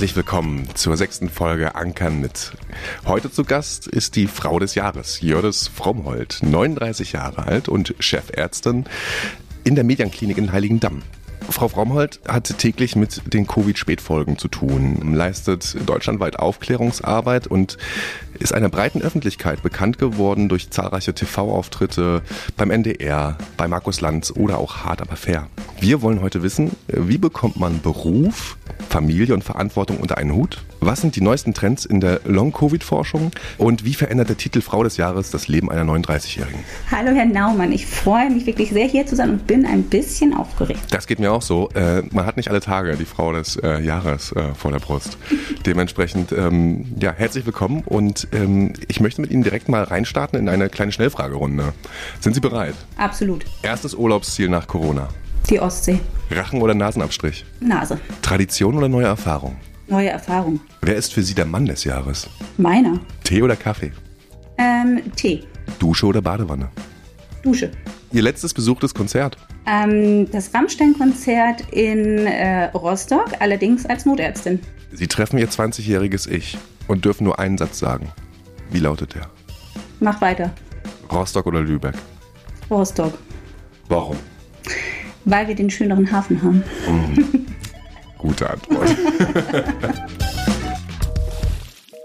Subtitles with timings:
[0.00, 2.52] Herzlich willkommen zur sechsten Folge Ankern mit.
[3.04, 8.86] Heute zu Gast ist die Frau des Jahres, Jördis Frommhold, 39 Jahre alt und Chefärztin
[9.62, 11.02] in der Medienklinik in Heiligendamm.
[11.48, 17.78] Frau Frommhold hat täglich mit den Covid-Spätfolgen zu tun, leistet deutschlandweit Aufklärungsarbeit und
[18.38, 22.22] ist einer breiten Öffentlichkeit bekannt geworden durch zahlreiche TV-Auftritte
[22.56, 25.48] beim NDR, bei Markus Lanz oder auch Hart aber fair.
[25.80, 28.56] Wir wollen heute wissen, wie bekommt man Beruf,
[28.88, 30.62] Familie und Verantwortung unter einen Hut?
[30.82, 33.32] Was sind die neuesten Trends in der Long-Covid-Forschung?
[33.58, 36.60] Und wie verändert der Titel Frau des Jahres das Leben einer 39-Jährigen?
[36.90, 40.34] Hallo Herr Naumann, ich freue mich wirklich sehr hier zu sein und bin ein bisschen
[40.34, 40.80] aufgeregt.
[40.90, 41.68] Das geht mir auch so.
[41.74, 45.18] Äh, man hat nicht alle Tage die Frau des äh, Jahres äh, vor der Brust.
[45.66, 50.48] Dementsprechend, ähm, ja, herzlich willkommen und ähm, ich möchte mit Ihnen direkt mal reinstarten in
[50.48, 51.74] eine kleine Schnellfragerunde.
[52.20, 52.74] Sind Sie bereit?
[52.96, 53.44] Absolut.
[53.62, 55.08] Erstes Urlaubsziel nach Corona.
[55.50, 56.00] Die Ostsee.
[56.30, 57.44] Rachen- oder Nasenabstrich?
[57.60, 57.98] Nase.
[58.22, 59.56] Tradition oder neue Erfahrung?
[59.90, 60.60] Neue Erfahrung.
[60.82, 62.28] Wer ist für Sie der Mann des Jahres?
[62.58, 63.00] Meiner.
[63.24, 63.90] Tee oder Kaffee?
[64.56, 65.42] Ähm, Tee.
[65.80, 66.68] Dusche oder Badewanne?
[67.42, 67.72] Dusche.
[68.12, 69.36] Ihr letztes besuchtes Konzert?
[69.66, 74.60] Ähm, das Rammstein-Konzert in äh, Rostock, allerdings als Notärztin.
[74.92, 78.12] Sie treffen Ihr 20-jähriges Ich und dürfen nur einen Satz sagen.
[78.70, 79.28] Wie lautet der?
[79.98, 80.52] Mach weiter.
[81.10, 81.96] Rostock oder Lübeck?
[82.70, 83.18] Rostock.
[83.88, 84.16] Warum?
[85.24, 86.62] Weil wir den schöneren Hafen haben.
[88.20, 88.88] Gute Antwort.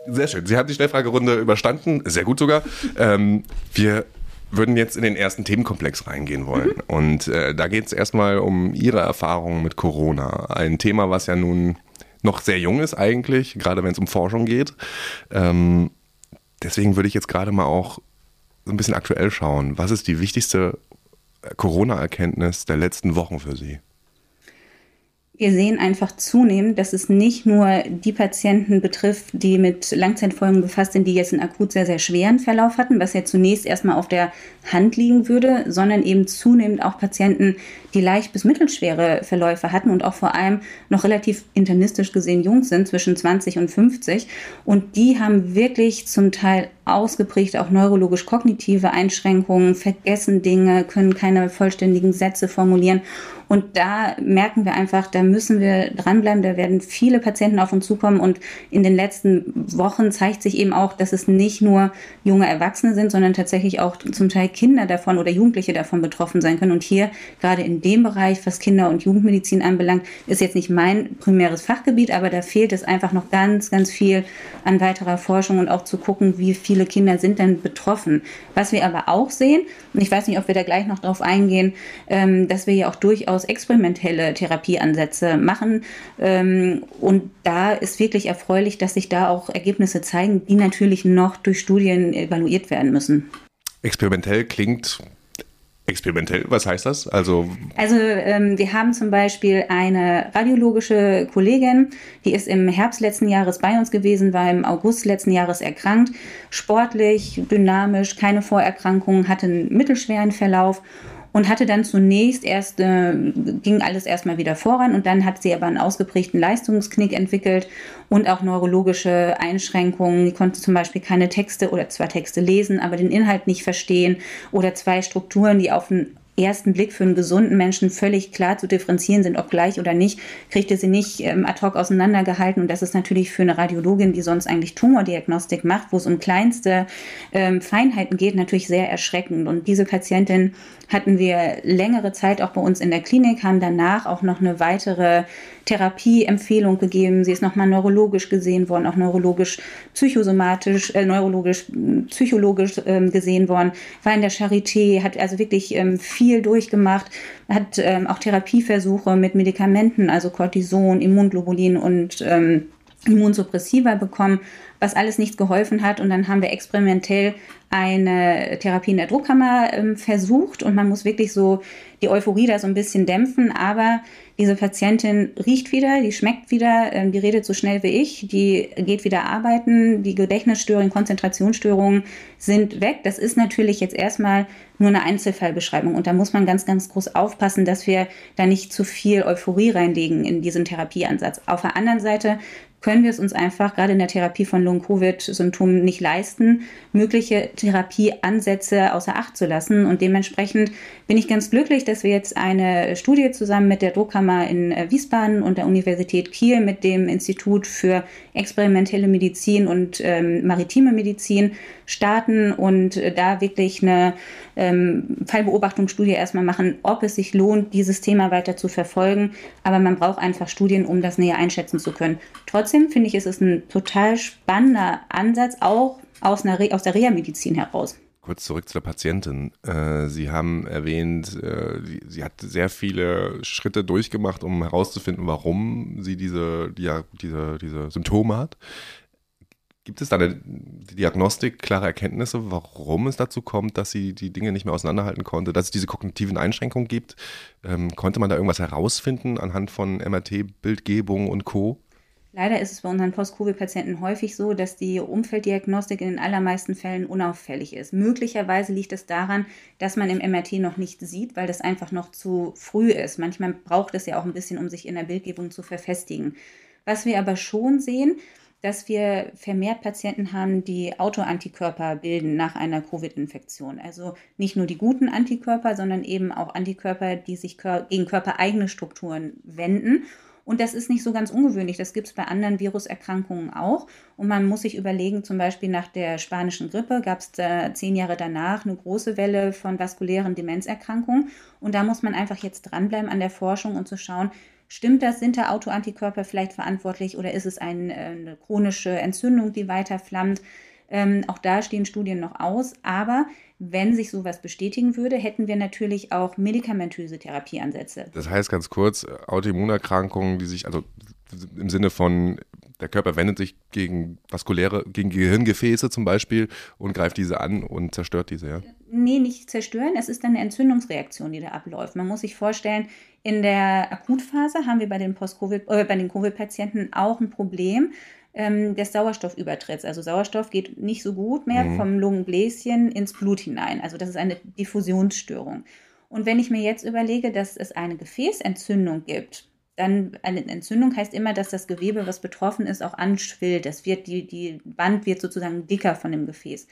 [0.08, 0.45] Sehr schön.
[0.45, 2.63] Sie haben die Schnellfragerunde überstanden, sehr gut sogar.
[2.95, 4.05] Ähm, wir
[4.52, 6.69] würden jetzt in den ersten Themenkomplex reingehen wollen.
[6.69, 6.83] Mhm.
[6.88, 10.45] Und äh, da geht es erstmal um Ihre Erfahrungen mit Corona.
[10.52, 11.77] Ein Thema, was ja nun
[12.22, 14.73] noch sehr jung ist eigentlich, gerade wenn es um Forschung geht.
[15.31, 15.91] Ähm,
[16.63, 18.00] deswegen würde ich jetzt gerade mal auch
[18.63, 19.77] so ein bisschen aktuell schauen.
[19.77, 20.77] Was ist die wichtigste
[21.57, 23.79] Corona-Erkenntnis der letzten Wochen für Sie?
[25.38, 30.94] Wir sehen einfach zunehmend, dass es nicht nur die Patienten betrifft, die mit Langzeitfolgen befasst
[30.94, 34.07] sind, die jetzt einen akut sehr, sehr schweren Verlauf hatten, was ja zunächst erstmal auf
[34.07, 34.31] der
[34.72, 37.57] Hand liegen würde, sondern eben zunehmend auch Patienten,
[37.95, 42.63] die leicht bis mittelschwere Verläufe hatten und auch vor allem noch relativ internistisch gesehen jung
[42.63, 44.28] sind, zwischen 20 und 50.
[44.66, 52.13] Und die haben wirklich zum Teil ausgeprägt auch neurologisch-kognitive Einschränkungen, vergessen Dinge, können keine vollständigen
[52.13, 53.01] Sätze formulieren.
[53.47, 56.41] Und da merken wir einfach, da müssen wir dranbleiben.
[56.41, 58.19] Da werden viele Patienten auf uns zukommen.
[58.19, 58.39] Und
[58.72, 59.45] in den letzten
[59.77, 61.91] Wochen zeigt sich eben auch, dass es nicht nur
[62.23, 66.59] junge Erwachsene sind, sondern tatsächlich auch zum Teil Kinder davon oder Jugendliche davon betroffen sein
[66.59, 66.72] können.
[66.72, 71.16] Und hier gerade in dem Bereich, was Kinder- und Jugendmedizin anbelangt, ist jetzt nicht mein
[71.18, 74.25] primäres Fachgebiet, aber da fehlt es einfach noch ganz, ganz viel
[74.66, 78.24] an weiterer Forschung und auch zu gucken, wie viele Kinder sind denn betroffen.
[78.56, 79.62] Was wir aber auch sehen,
[79.94, 81.74] und ich weiß nicht, ob wir da gleich noch drauf eingehen,
[82.07, 85.84] ähm, dass wir ja auch durchaus experimentelle Therapieansätze machen.
[86.19, 91.38] Ähm, und da ist wirklich erfreulich, dass sich da auch Ergebnisse zeigen, die natürlich noch
[91.38, 93.29] durch Studien evaluiert werden müssen.
[93.84, 95.00] Experimentell klingt
[95.88, 97.07] Experimentell, was heißt das?
[97.07, 101.91] Also, also ähm, wir haben zum Beispiel eine radiologische Kollegin,
[102.25, 106.12] die ist im Herbst letzten Jahres bei uns gewesen, war im August letzten Jahres erkrankt,
[106.50, 110.81] sportlich, dynamisch, keine Vorerkrankungen, hatte einen mittelschweren Verlauf
[111.35, 113.13] und hatte dann zunächst erst, äh,
[113.62, 117.68] ging alles erstmal wieder voran und dann hat sie aber einen ausgeprägten Leistungsknick entwickelt
[118.07, 120.28] und auch neurologische Einschränkungen.
[120.28, 124.16] Sie konnte zum Beispiel keine Texte oder zwar Texte lesen, aber den Inhalt nicht verstehen
[124.53, 125.91] oder zwei Strukturen, die auf
[126.38, 130.19] ersten Blick für einen gesunden Menschen völlig klar zu differenzieren sind, ob gleich oder nicht,
[130.50, 132.62] kriegte sie nicht ähm, ad hoc auseinandergehalten.
[132.62, 136.19] Und das ist natürlich für eine Radiologin, die sonst eigentlich Tumordiagnostik macht, wo es um
[136.19, 136.88] kleinste
[137.31, 139.47] ähm, Feinheiten geht, natürlich sehr erschreckend.
[139.47, 140.53] Und diese Patientin
[140.90, 144.59] hatten wir längere Zeit auch bei uns in der Klinik, haben danach auch noch eine
[144.59, 145.24] weitere
[145.66, 147.24] Therapieempfehlung gegeben.
[147.24, 149.57] Sie ist nochmal neurologisch gesehen worden, auch neurologisch,
[149.94, 151.66] psychosomatisch, äh, neurologisch,
[152.09, 153.71] psychologisch ähm, gesehen worden,
[154.04, 157.06] war in der Charité, hat also wirklich ähm, viel durchgemacht,
[157.50, 162.68] hat ähm, auch Therapieversuche mit Medikamenten, also Cortison, Immunglobulin und ähm,
[163.07, 164.39] Immunsuppressiva bekommen,
[164.80, 166.00] was alles nichts geholfen hat.
[166.00, 167.36] Und dann haben wir experimentell
[167.69, 171.62] eine Therapie in der Druckkammer ähm, versucht und man muss wirklich so
[172.01, 173.51] die Euphorie da so ein bisschen dämpfen.
[173.51, 174.01] Aber
[174.37, 178.69] diese Patientin riecht wieder, die schmeckt wieder, ähm, die redet so schnell wie ich, die
[178.75, 182.03] geht wieder arbeiten, die Gedächtnisstörungen, Konzentrationsstörungen
[182.37, 182.99] sind weg.
[183.03, 184.45] Das ist natürlich jetzt erstmal
[184.77, 188.73] nur eine Einzelfallbeschreibung und da muss man ganz, ganz groß aufpassen, dass wir da nicht
[188.73, 191.41] zu viel Euphorie reinlegen in diesen Therapieansatz.
[191.45, 192.39] Auf der anderen Seite
[192.85, 198.93] können wir es uns einfach gerade in der Therapie von Long-Covid-Symptomen nicht leisten, mögliche Therapieansätze
[198.93, 199.87] außer Acht zu lassen.
[199.87, 200.71] Und dementsprechend
[201.07, 204.85] bin ich ganz glücklich, dass wir jetzt eine Studie zusammen mit der Druckkammer in äh,
[204.91, 208.03] Wiesbaden und der Universität Kiel mit dem Institut für
[208.35, 211.53] experimentelle Medizin und ähm, maritime Medizin
[211.87, 214.13] starten und äh, da wirklich eine
[214.56, 219.31] ähm, Fallbeobachtungsstudie erstmal machen, ob es sich lohnt, dieses Thema weiter zu verfolgen.
[219.63, 222.19] Aber man braucht einfach Studien, um das näher einschätzen zu können.
[222.46, 227.56] Trotzdem finde ich, ist es ein total spannender Ansatz, auch aus, einer aus der Reha-Medizin
[227.56, 227.98] heraus.
[228.22, 229.52] Kurz zurück zu der Patientin.
[229.62, 236.18] Äh, Sie haben erwähnt, äh, sie hat sehr viele Schritte durchgemacht, um herauszufinden, warum sie
[236.18, 238.57] diese, diese, diese Symptome hat.
[239.85, 244.51] Gibt es da eine Diagnostik, klare Erkenntnisse, warum es dazu kommt, dass sie die Dinge
[244.51, 247.15] nicht mehr auseinanderhalten konnte, dass es diese kognitiven Einschränkungen gibt?
[247.63, 251.77] Ähm, konnte man da irgendwas herausfinden anhand von MRT-Bildgebung und Co.?
[252.33, 257.05] Leider ist es bei unseren Post-Covid-Patienten häufig so, dass die Umfelddiagnostik in den allermeisten Fällen
[257.05, 257.93] unauffällig ist.
[257.93, 259.45] Möglicherweise liegt es daran,
[259.77, 263.19] dass man im MRT noch nicht sieht, weil das einfach noch zu früh ist.
[263.19, 266.35] Manchmal braucht es ja auch ein bisschen, um sich in der Bildgebung zu verfestigen.
[266.85, 268.17] Was wir aber schon sehen,
[268.65, 273.79] dass wir vermehrt Patienten haben, die Autoantikörper bilden nach einer Covid-Infektion.
[273.79, 279.33] Also nicht nur die guten Antikörper, sondern eben auch Antikörper, die sich gegen körpereigene Strukturen
[279.44, 280.06] wenden.
[280.45, 281.77] Und das ist nicht so ganz ungewöhnlich.
[281.77, 283.85] Das gibt es bei anderen Viruserkrankungen auch.
[284.17, 288.18] Und man muss sich überlegen, zum Beispiel nach der spanischen Grippe gab es zehn Jahre
[288.18, 291.29] danach eine große Welle von vaskulären Demenzerkrankungen.
[291.59, 294.31] Und da muss man einfach jetzt dranbleiben an der Forschung und zu schauen,
[294.67, 295.19] Stimmt das?
[295.19, 300.00] Sind da Autoantikörper vielleicht verantwortlich oder ist es ein, äh, eine chronische Entzündung, die weiter
[300.00, 300.41] flammt?
[300.88, 302.73] Ähm, auch da stehen Studien noch aus.
[302.83, 303.25] Aber
[303.59, 308.06] wenn sich sowas bestätigen würde, hätten wir natürlich auch medikamentöse Therapieansätze.
[308.13, 310.83] Das heißt ganz kurz, Autoimmunerkrankungen, die sich, also
[311.55, 312.39] im Sinne von,
[312.79, 317.95] der Körper wendet sich gegen vaskuläre, gegen Gehirngefäße zum Beispiel und greift diese an und
[317.95, 318.61] zerstört diese, ja?
[318.91, 319.93] Nee, nicht zerstören.
[319.97, 321.95] Es ist eine Entzündungsreaktion, die da abläuft.
[321.95, 322.87] Man muss sich vorstellen,
[323.23, 327.93] in der Akutphase haben wir bei den Post-Covid, äh, bei den Covid-Patienten auch ein Problem
[328.33, 329.85] ähm, des Sauerstoffübertritts.
[329.85, 331.77] Also Sauerstoff geht nicht so gut mehr mhm.
[331.77, 333.81] vom Lungenbläschen ins Blut hinein.
[333.81, 335.63] Also das ist eine Diffusionsstörung.
[336.09, 341.13] Und wenn ich mir jetzt überlege, dass es eine Gefäßentzündung gibt, dann eine Entzündung heißt
[341.13, 343.66] immer, dass das Gewebe, was betroffen ist, auch anschwillt.
[343.66, 346.68] Das wird, die, die Wand wird sozusagen dicker von dem Gefäß.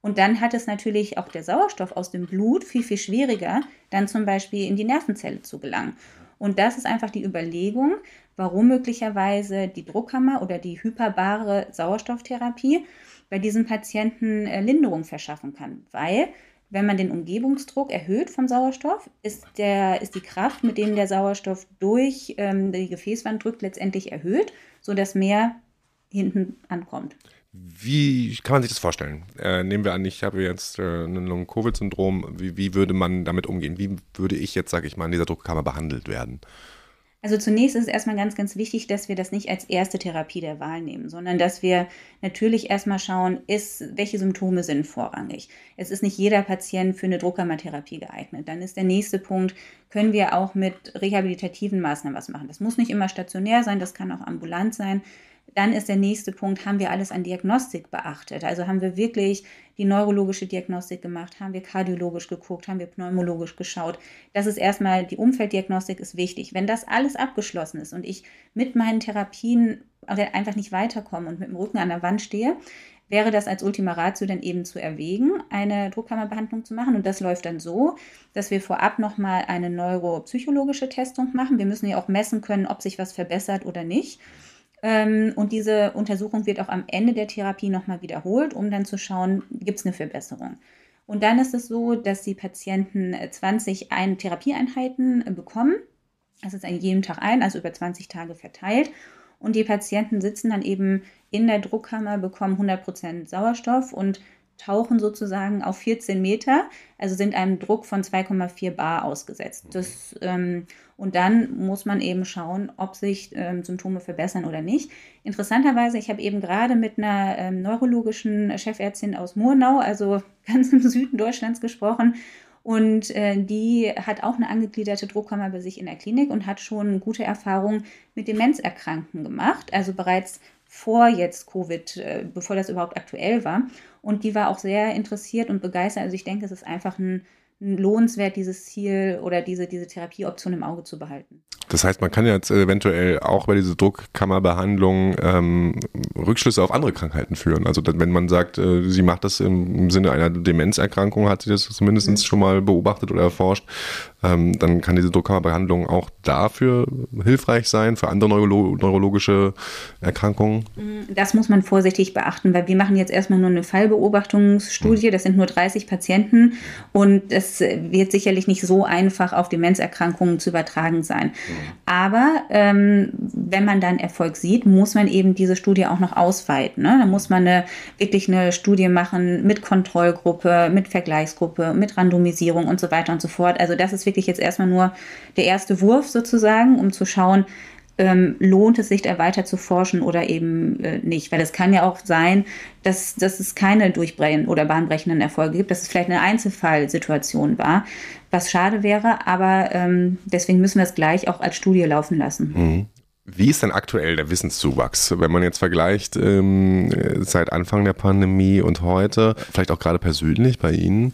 [0.00, 3.60] Und dann hat es natürlich auch der Sauerstoff aus dem Blut viel, viel schwieriger,
[3.90, 5.96] dann zum Beispiel in die Nervenzelle zu gelangen.
[6.38, 7.96] Und das ist einfach die Überlegung,
[8.36, 12.86] warum möglicherweise die Druckkammer oder die hyperbare Sauerstofftherapie
[13.30, 15.86] bei diesen Patienten äh, Linderung verschaffen kann.
[15.90, 16.28] Weil,
[16.70, 21.06] wenn man den Umgebungsdruck erhöht vom Sauerstoff, ist, der, ist die Kraft, mit dem der
[21.06, 25.56] Sauerstoff durch ähm, die Gefäßwand drückt, letztendlich erhöht, sodass mehr
[26.10, 27.16] hinten ankommt.
[27.52, 29.24] Wie kann man sich das vorstellen?
[29.38, 32.36] Äh, nehmen wir an, ich habe jetzt äh, ein Long-Covid-Syndrom.
[32.38, 33.78] Wie, wie, würde man damit umgehen?
[33.78, 36.40] Wie würde ich jetzt, sage ich mal, in dieser Druckkammer behandelt werden?
[37.26, 40.40] Also zunächst ist es erstmal ganz, ganz wichtig, dass wir das nicht als erste Therapie
[40.40, 41.88] der Wahl nehmen, sondern dass wir
[42.22, 45.48] natürlich erstmal schauen, ist, welche Symptome sind vorrangig.
[45.76, 48.46] Es ist nicht jeder Patient für eine Druckkammertherapie geeignet.
[48.46, 49.56] Dann ist der nächste Punkt,
[49.90, 52.46] können wir auch mit rehabilitativen Maßnahmen was machen.
[52.46, 55.02] Das muss nicht immer stationär sein, das kann auch ambulant sein.
[55.56, 58.44] Dann ist der nächste Punkt, haben wir alles an Diagnostik beachtet?
[58.44, 59.44] Also haben wir wirklich
[59.78, 63.98] die neurologische Diagnostik gemacht, haben wir kardiologisch geguckt, haben wir pneumologisch geschaut.
[64.34, 66.52] Das ist erstmal, die Umfelddiagnostik ist wichtig.
[66.52, 71.48] Wenn das alles abgeschlossen ist und ich mit meinen Therapien einfach nicht weiterkomme und mit
[71.48, 72.56] dem Rücken an der Wand stehe,
[73.08, 76.96] wäre das als Ultima Ratio dann eben zu erwägen, eine Druckkammerbehandlung zu machen.
[76.96, 77.96] Und das läuft dann so,
[78.34, 81.56] dass wir vorab nochmal eine neuropsychologische Testung machen.
[81.56, 84.20] Wir müssen ja auch messen können, ob sich was verbessert oder nicht.
[84.86, 88.98] Ähm, und diese Untersuchung wird auch am Ende der Therapie nochmal wiederholt, um dann zu
[88.98, 90.58] schauen, gibt es eine Verbesserung.
[91.06, 95.74] Und dann ist es so, dass die Patienten 20 ein Therapieeinheiten bekommen.
[96.40, 98.92] Das ist an jedem Tag ein, also über 20 Tage verteilt.
[99.40, 104.20] Und die Patienten sitzen dann eben in der Druckkammer, bekommen 100% Sauerstoff und
[104.58, 106.64] tauchen sozusagen auf 14 Meter,
[106.98, 109.66] also sind einem Druck von 2,4 Bar ausgesetzt.
[109.72, 114.90] Das, ähm, und dann muss man eben schauen, ob sich ähm, Symptome verbessern oder nicht.
[115.24, 120.80] Interessanterweise, ich habe eben gerade mit einer ähm, neurologischen Chefärztin aus Murnau, also ganz im
[120.80, 122.14] Süden Deutschlands, gesprochen.
[122.62, 126.58] Und äh, die hat auch eine angegliederte Druckkammer bei sich in der Klinik und hat
[126.58, 127.84] schon gute Erfahrungen
[128.16, 129.72] mit Demenzerkrankten gemacht.
[129.72, 130.40] Also bereits
[130.76, 133.62] vor jetzt Covid, äh, bevor das überhaupt aktuell war.
[134.02, 136.04] Und die war auch sehr interessiert und begeistert.
[136.04, 137.24] Also ich denke, es ist einfach ein
[137.58, 141.42] lohnenswert, dieses Ziel oder diese, diese Therapieoption im Auge zu behalten.
[141.68, 145.80] Das heißt, man kann jetzt eventuell auch bei dieser Druckkammerbehandlung ähm,
[146.16, 147.66] Rückschlüsse auf andere Krankheiten führen.
[147.66, 151.62] Also wenn man sagt, äh, sie macht das im, Sinne einer Demenzerkrankung, hat sie das
[151.62, 152.16] zumindest mhm.
[152.18, 153.64] schon mal beobachtet oder erforscht,
[154.22, 156.86] ähm, dann kann diese Druckkammerbehandlung auch dafür
[157.22, 159.52] hilfreich sein, für andere neurolo neurologische
[160.00, 160.64] Erkrankungen.
[160.76, 165.08] Mhm, das muss man vorsichtig beachten, weil wir machen jetzt erstmal nur eine Fallbeobachtungsstudie.
[165.08, 165.12] Mhm.
[165.12, 166.54] Das sind nur 30 Patienten
[166.92, 171.32] und es wird sicherlich nicht so einfach auf Demenzerkrankungen zu übertragen sein.
[171.86, 176.82] Aber ähm, wenn man dann Erfolg sieht, muss man eben diese Studie auch noch ausweiten.
[176.82, 176.96] Ne?
[177.00, 177.64] Da muss man eine,
[177.98, 183.28] wirklich eine Studie machen mit Kontrollgruppe, mit Vergleichsgruppe, mit Randomisierung und so weiter und so
[183.28, 183.60] fort.
[183.60, 184.92] Also das ist wirklich jetzt erstmal nur
[185.36, 187.44] der erste Wurf sozusagen, um zu schauen,
[187.98, 191.32] ähm, lohnt es sich da weiter zu forschen oder eben äh, nicht.
[191.32, 192.44] Weil es kann ja auch sein,
[192.82, 197.84] dass, dass es keine durchbrechen oder bahnbrechenden Erfolge gibt, dass es vielleicht eine Einzelfallsituation war,
[198.30, 202.52] was schade wäre, aber ähm, deswegen müssen wir es gleich auch als Studie laufen lassen.
[202.54, 202.86] Mhm.
[203.28, 208.60] Wie ist denn aktuell der Wissenszuwachs, wenn man jetzt vergleicht ähm, seit Anfang der Pandemie
[208.60, 211.12] und heute, vielleicht auch gerade persönlich bei Ihnen?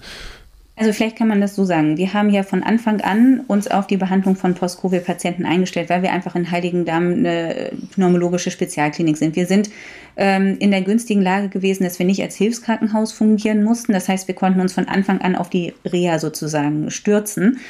[0.83, 1.97] Also vielleicht kann man das so sagen.
[1.97, 6.11] Wir haben ja von Anfang an uns auf die Behandlung von Post-Covid-Patienten eingestellt, weil wir
[6.11, 9.37] einfach in Heiligendamm eine pneumologische Spezialklinik sind.
[9.37, 9.71] Wir sind
[10.17, 13.93] ähm, in der günstigen Lage gewesen, dass wir nicht als Hilfskrankenhaus fungieren mussten.
[13.93, 17.61] Das heißt, wir konnten uns von Anfang an auf die Reha sozusagen stürzen.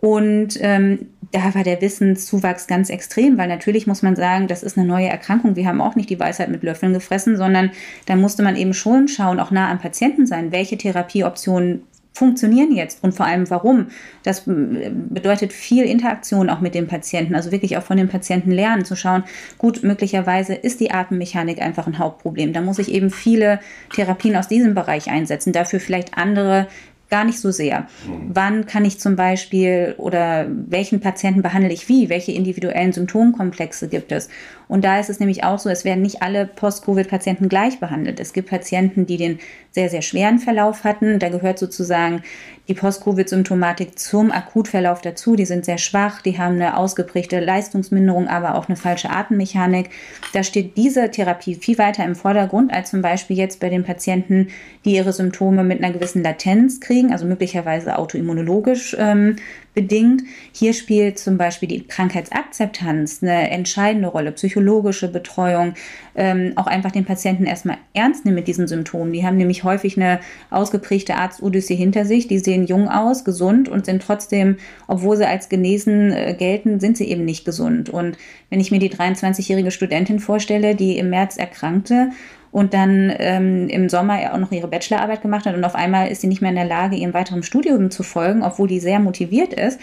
[0.00, 4.76] Und ähm, da war der Wissenszuwachs ganz extrem, weil natürlich muss man sagen, das ist
[4.76, 5.56] eine neue Erkrankung.
[5.56, 7.70] Wir haben auch nicht die Weisheit mit Löffeln gefressen, sondern
[8.04, 11.84] da musste man eben schon schauen, auch nah am Patienten sein, welche Therapieoptionen
[12.18, 13.86] funktionieren jetzt und vor allem warum.
[14.24, 18.84] Das bedeutet viel Interaktion auch mit dem Patienten, also wirklich auch von dem Patienten lernen,
[18.84, 19.24] zu schauen,
[19.56, 22.52] gut, möglicherweise ist die Atemmechanik einfach ein Hauptproblem.
[22.52, 23.60] Da muss ich eben viele
[23.94, 26.66] Therapien aus diesem Bereich einsetzen, dafür vielleicht andere
[27.10, 27.86] gar nicht so sehr.
[28.06, 28.30] Mhm.
[28.34, 32.08] Wann kann ich zum Beispiel oder welchen Patienten behandle ich wie?
[32.08, 34.28] Welche individuellen Symptomkomplexe gibt es?
[34.68, 38.20] Und da ist es nämlich auch so, es werden nicht alle Post-Covid-Patienten gleich behandelt.
[38.20, 39.38] Es gibt Patienten, die den
[39.72, 41.18] sehr, sehr schweren Verlauf hatten.
[41.18, 42.22] Da gehört sozusagen
[42.68, 45.36] die Post-Covid-Symptomatik zum Akutverlauf dazu.
[45.36, 49.88] Die sind sehr schwach, die haben eine ausgeprägte Leistungsminderung, aber auch eine falsche Atemmechanik.
[50.34, 54.48] Da steht diese Therapie viel weiter im Vordergrund als zum Beispiel jetzt bei den Patienten,
[54.84, 59.36] die ihre Symptome mit einer gewissen Latenz kriegen, also möglicherweise autoimmunologisch ähm,
[59.74, 60.22] bedingt.
[60.52, 65.74] Hier spielt zum Beispiel die Krankheitsakzeptanz eine entscheidende Rolle, psychologische Betreuung,
[66.16, 69.12] ähm, auch einfach den Patienten erstmal ernst nehmen mit diesen Symptomen.
[69.12, 70.20] Die haben nämlich häufig eine
[70.50, 72.26] ausgeprägte Arztodyssee hinter sich.
[72.26, 74.56] Die sehen jung aus, gesund und sind trotzdem,
[74.86, 77.88] obwohl sie als genesen äh, gelten, sind sie eben nicht gesund.
[77.88, 78.18] Und
[78.50, 82.10] wenn ich mir die 23-jährige Studentin vorstelle, die im März erkrankte
[82.50, 86.20] und dann ähm, im Sommer auch noch ihre Bachelorarbeit gemacht hat und auf einmal ist
[86.20, 89.52] sie nicht mehr in der Lage, ihrem weiteren Studium zu folgen, obwohl die sehr motiviert
[89.52, 89.78] ist,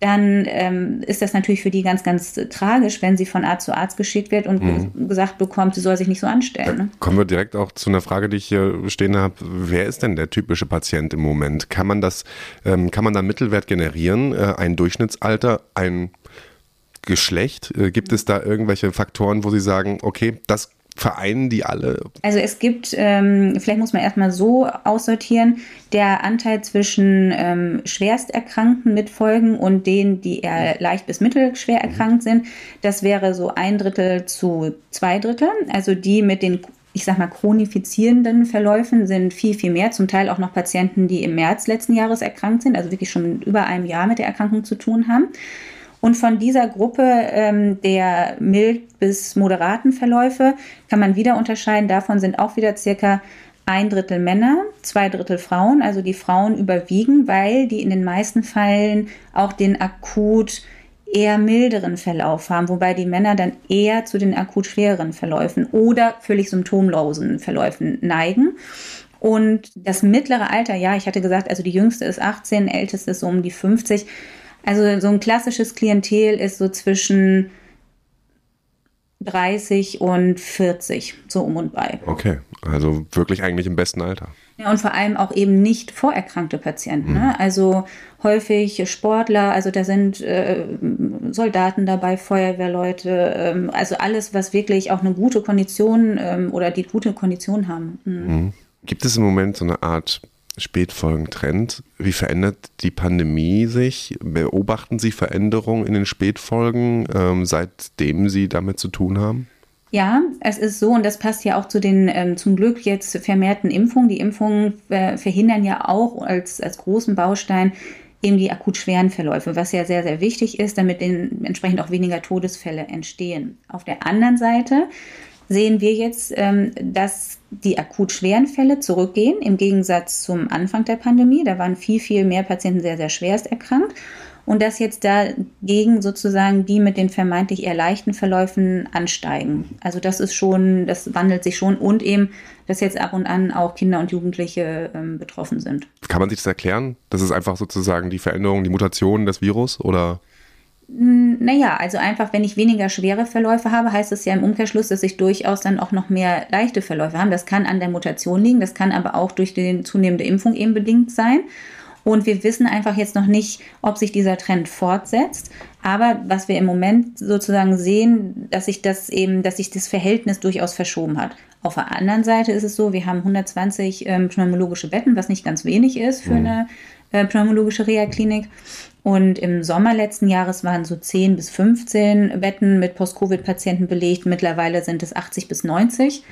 [0.00, 3.74] dann ähm, ist das natürlich für die ganz, ganz tragisch, wenn sie von Arzt zu
[3.74, 5.08] Arzt geschickt wird und mhm.
[5.08, 6.76] gesagt bekommt, sie soll sich nicht so anstellen.
[6.76, 6.88] Ne?
[6.98, 9.34] Kommen wir direkt auch zu einer Frage, die ich hier stehen habe.
[9.40, 11.70] Wer ist denn der typische Patient im Moment?
[11.70, 12.24] Kann man das,
[12.66, 14.34] ähm, kann man da Mittelwert generieren?
[14.34, 16.10] Äh, ein Durchschnittsalter, ein
[17.00, 17.74] Geschlecht?
[17.74, 22.00] Äh, gibt es da irgendwelche Faktoren, wo Sie sagen, okay, das vereinen die alle?
[22.22, 25.58] Also es gibt, ähm, vielleicht muss man erstmal so aussortieren,
[25.92, 32.22] der Anteil zwischen ähm, Schwersterkrankten mit Folgen und denen, die eher leicht bis mittelschwer erkrankt
[32.22, 32.46] sind,
[32.80, 35.48] das wäre so ein Drittel zu zwei Drittel.
[35.72, 36.60] Also die mit den
[36.96, 39.90] ich sag mal, chronifizierenden Verläufen sind viel, viel mehr.
[39.90, 43.42] Zum Teil auch noch Patienten, die im März letzten Jahres erkrankt sind, also wirklich schon
[43.42, 45.28] über einem Jahr mit der Erkrankung zu tun haben.
[46.06, 50.54] Und von dieser Gruppe ähm, der mild bis moderaten Verläufe
[50.88, 51.88] kann man wieder unterscheiden.
[51.88, 53.20] Davon sind auch wieder circa
[53.64, 55.82] ein Drittel Männer, zwei Drittel Frauen.
[55.82, 60.62] Also die Frauen überwiegen, weil die in den meisten Fällen auch den akut
[61.12, 66.14] eher milderen Verlauf haben, wobei die Männer dann eher zu den akut schwereren Verläufen oder
[66.20, 68.54] völlig symptomlosen Verläufen neigen.
[69.18, 73.20] Und das mittlere Alter, ja, ich hatte gesagt, also die jüngste ist 18, älteste ist
[73.20, 74.06] so um die 50.
[74.66, 77.50] Also so ein klassisches Klientel ist so zwischen
[79.20, 82.00] 30 und 40, so um und bei.
[82.04, 84.28] Okay, also wirklich eigentlich im besten Alter.
[84.58, 87.10] Ja, und vor allem auch eben nicht vorerkrankte Patienten.
[87.10, 87.18] Mhm.
[87.18, 87.40] Ne?
[87.40, 87.84] Also
[88.22, 90.64] häufig Sportler, also da sind äh,
[91.30, 96.82] Soldaten dabei, Feuerwehrleute, ähm, also alles, was wirklich auch eine gute Kondition ähm, oder die
[96.82, 98.00] gute Kondition haben.
[98.04, 98.14] Mhm.
[98.14, 98.52] Mhm.
[98.84, 100.20] Gibt es im Moment so eine Art
[100.58, 101.82] Spätfolgentrend.
[101.98, 104.16] Wie verändert die Pandemie sich?
[104.22, 109.48] Beobachten Sie Veränderungen in den Spätfolgen, ähm, seitdem Sie damit zu tun haben?
[109.90, 113.16] Ja, es ist so, und das passt ja auch zu den ähm, zum Glück jetzt
[113.18, 114.08] vermehrten Impfungen.
[114.08, 117.72] Die Impfungen äh, verhindern ja auch als, als großen Baustein
[118.22, 122.20] eben die akut schweren Verläufe, was ja sehr, sehr wichtig ist, damit entsprechend auch weniger
[122.22, 123.58] Todesfälle entstehen.
[123.68, 124.88] Auf der anderen Seite
[125.48, 130.96] sehen wir jetzt, ähm, dass die akut schweren Fälle zurückgehen im Gegensatz zum Anfang der
[130.96, 131.44] Pandemie.
[131.44, 133.94] Da waren viel, viel mehr Patienten sehr, sehr schwerst erkrankt
[134.46, 139.76] und dass jetzt dagegen sozusagen die mit den vermeintlich eher leichten Verläufen ansteigen.
[139.80, 142.30] Also das ist schon, das wandelt sich schon und eben,
[142.66, 145.88] dass jetzt ab und an auch Kinder und Jugendliche ähm, betroffen sind.
[146.08, 146.96] Kann man sich das erklären?
[147.10, 150.20] Das ist einfach sozusagen die Veränderung, die Mutation des Virus oder?
[150.88, 155.02] Naja, also einfach, wenn ich weniger schwere Verläufe habe, heißt es ja im Umkehrschluss, dass
[155.02, 157.30] ich durchaus dann auch noch mehr leichte Verläufe habe.
[157.30, 160.74] Das kann an der Mutation liegen, das kann aber auch durch die zunehmende Impfung eben
[160.74, 161.40] bedingt sein.
[162.04, 165.50] Und wir wissen einfach jetzt noch nicht, ob sich dieser Trend fortsetzt.
[165.82, 170.38] Aber was wir im Moment sozusagen sehen, dass sich das eben, dass sich das Verhältnis
[170.38, 171.34] durchaus verschoben hat.
[171.64, 175.44] Auf der anderen Seite ist es so, wir haben 120 ähm, pneumologische Betten, was nicht
[175.44, 176.46] ganz wenig ist für mhm.
[176.46, 176.68] eine
[177.10, 178.48] äh, pneumologische Reha-Klinik.
[179.06, 184.26] Und im Sommer letzten Jahres waren so 10 bis 15 Betten mit Post-Covid-Patienten belegt.
[184.26, 186.24] Mittlerweile sind es 80 bis 90,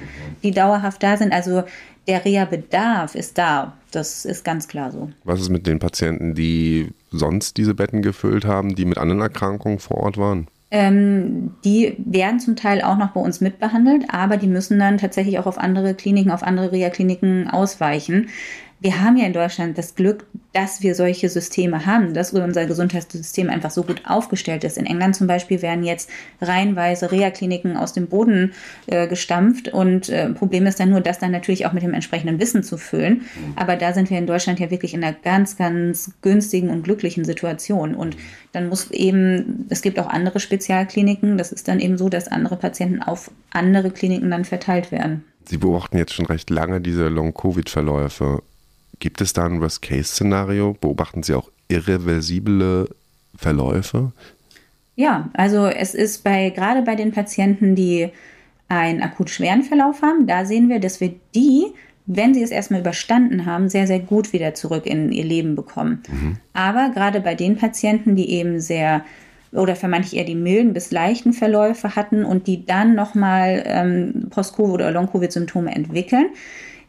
[0.43, 1.33] die dauerhaft da sind.
[1.33, 1.63] Also
[2.09, 3.75] der Reha-Bedarf ist da.
[3.93, 5.09] Das ist ganz klar so.
[5.23, 9.79] Was ist mit den Patienten, die sonst diese Betten gefüllt haben, die mit anderen Erkrankungen
[9.79, 10.49] vor Ort waren?
[10.73, 15.39] Ähm, die werden zum Teil auch noch bei uns mitbehandelt, aber die müssen dann tatsächlich
[15.39, 18.31] auch auf andere Kliniken, auf andere Reha-Kliniken ausweichen
[18.85, 23.49] wir haben ja in Deutschland das Glück, dass wir solche Systeme haben, dass unser Gesundheitssystem
[23.49, 24.77] einfach so gut aufgestellt ist.
[24.77, 26.11] In England zum Beispiel werden jetzt
[26.43, 28.53] reihenweise Reha-Kliniken aus dem Boden
[28.87, 32.39] äh, gestampft und äh, Problem ist dann nur, das dann natürlich auch mit dem entsprechenden
[32.39, 33.23] Wissen zu füllen.
[33.57, 37.25] Aber da sind wir in Deutschland ja wirklich in einer ganz, ganz günstigen und glücklichen
[37.25, 37.95] Situation.
[37.95, 38.19] Und
[38.53, 42.57] dann muss eben, es gibt auch andere Spezialkliniken, das ist dann eben so, dass andere
[42.57, 45.25] Patienten auf andere Kliniken dann verteilt werden.
[45.47, 48.43] Sie beobachten jetzt schon recht lange diese Long-Covid-Verläufe.
[48.99, 50.77] Gibt es da ein Worst-Case-Szenario?
[50.81, 52.89] Beobachten Sie auch irreversible
[53.37, 54.13] Verläufe?
[54.97, 58.11] Ja, also es ist bei gerade bei den Patienten, die
[58.69, 61.67] einen akut schweren Verlauf haben, da sehen wir, dass wir die,
[62.07, 66.03] wenn sie es erstmal überstanden haben, sehr, sehr gut wieder zurück in ihr Leben bekommen.
[66.09, 66.37] Mhm.
[66.53, 69.05] Aber gerade bei den Patienten, die eben sehr
[69.53, 74.75] oder vermeintlich eher die milden bis leichten Verläufe hatten und die dann nochmal ähm, Post-Covid
[74.75, 76.27] oder Long-Covid-Symptome entwickeln,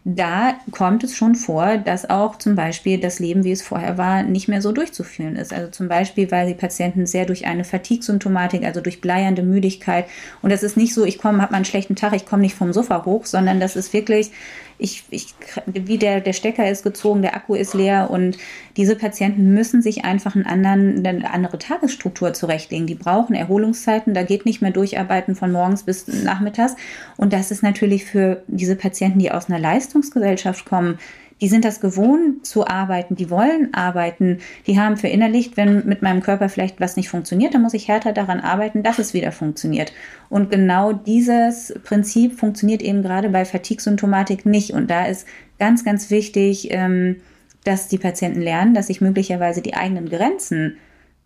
[0.08, 4.22] da kommt es schon vor, dass auch zum Beispiel das Leben, wie es vorher war,
[4.22, 5.52] nicht mehr so durchzuführen ist.
[5.52, 10.06] Also zum Beispiel, weil die Patienten sehr durch eine Fatigue-Symptomatik, also durch bleiernde Müdigkeit,
[10.44, 12.54] und das ist nicht so, ich komme, habe mal einen schlechten Tag, ich komme nicht
[12.54, 14.30] vom Sofa hoch, sondern das ist wirklich
[14.78, 15.34] ich, ich,
[15.66, 18.38] wie der, der Stecker ist gezogen, der Akku ist leer und
[18.76, 22.88] diese Patienten müssen sich einfach einen anderen, eine andere Tagesstruktur zurechtlegen.
[22.88, 26.76] Die brauchen Erholungszeiten, da geht nicht mehr durcharbeiten von morgens bis nachmittags.
[27.16, 31.00] Und das ist natürlich für diese Patienten, die aus einer Leistungsgesellschaft kommen,
[31.42, 36.22] die sind das gewohnt zu arbeiten, die wollen arbeiten, die haben verinnerlicht, wenn mit meinem
[36.22, 39.92] Körper vielleicht was nicht funktioniert, dann muss ich härter daran arbeiten, dass es wieder funktioniert.
[40.30, 44.72] Und genau dieses Prinzip funktioniert eben gerade bei Fatigue-Symptomatik nicht.
[44.72, 45.28] Und da ist
[45.60, 47.18] ganz, ganz wichtig, ähm,
[47.66, 50.78] dass die Patienten lernen, dass sich möglicherweise die eigenen Grenzen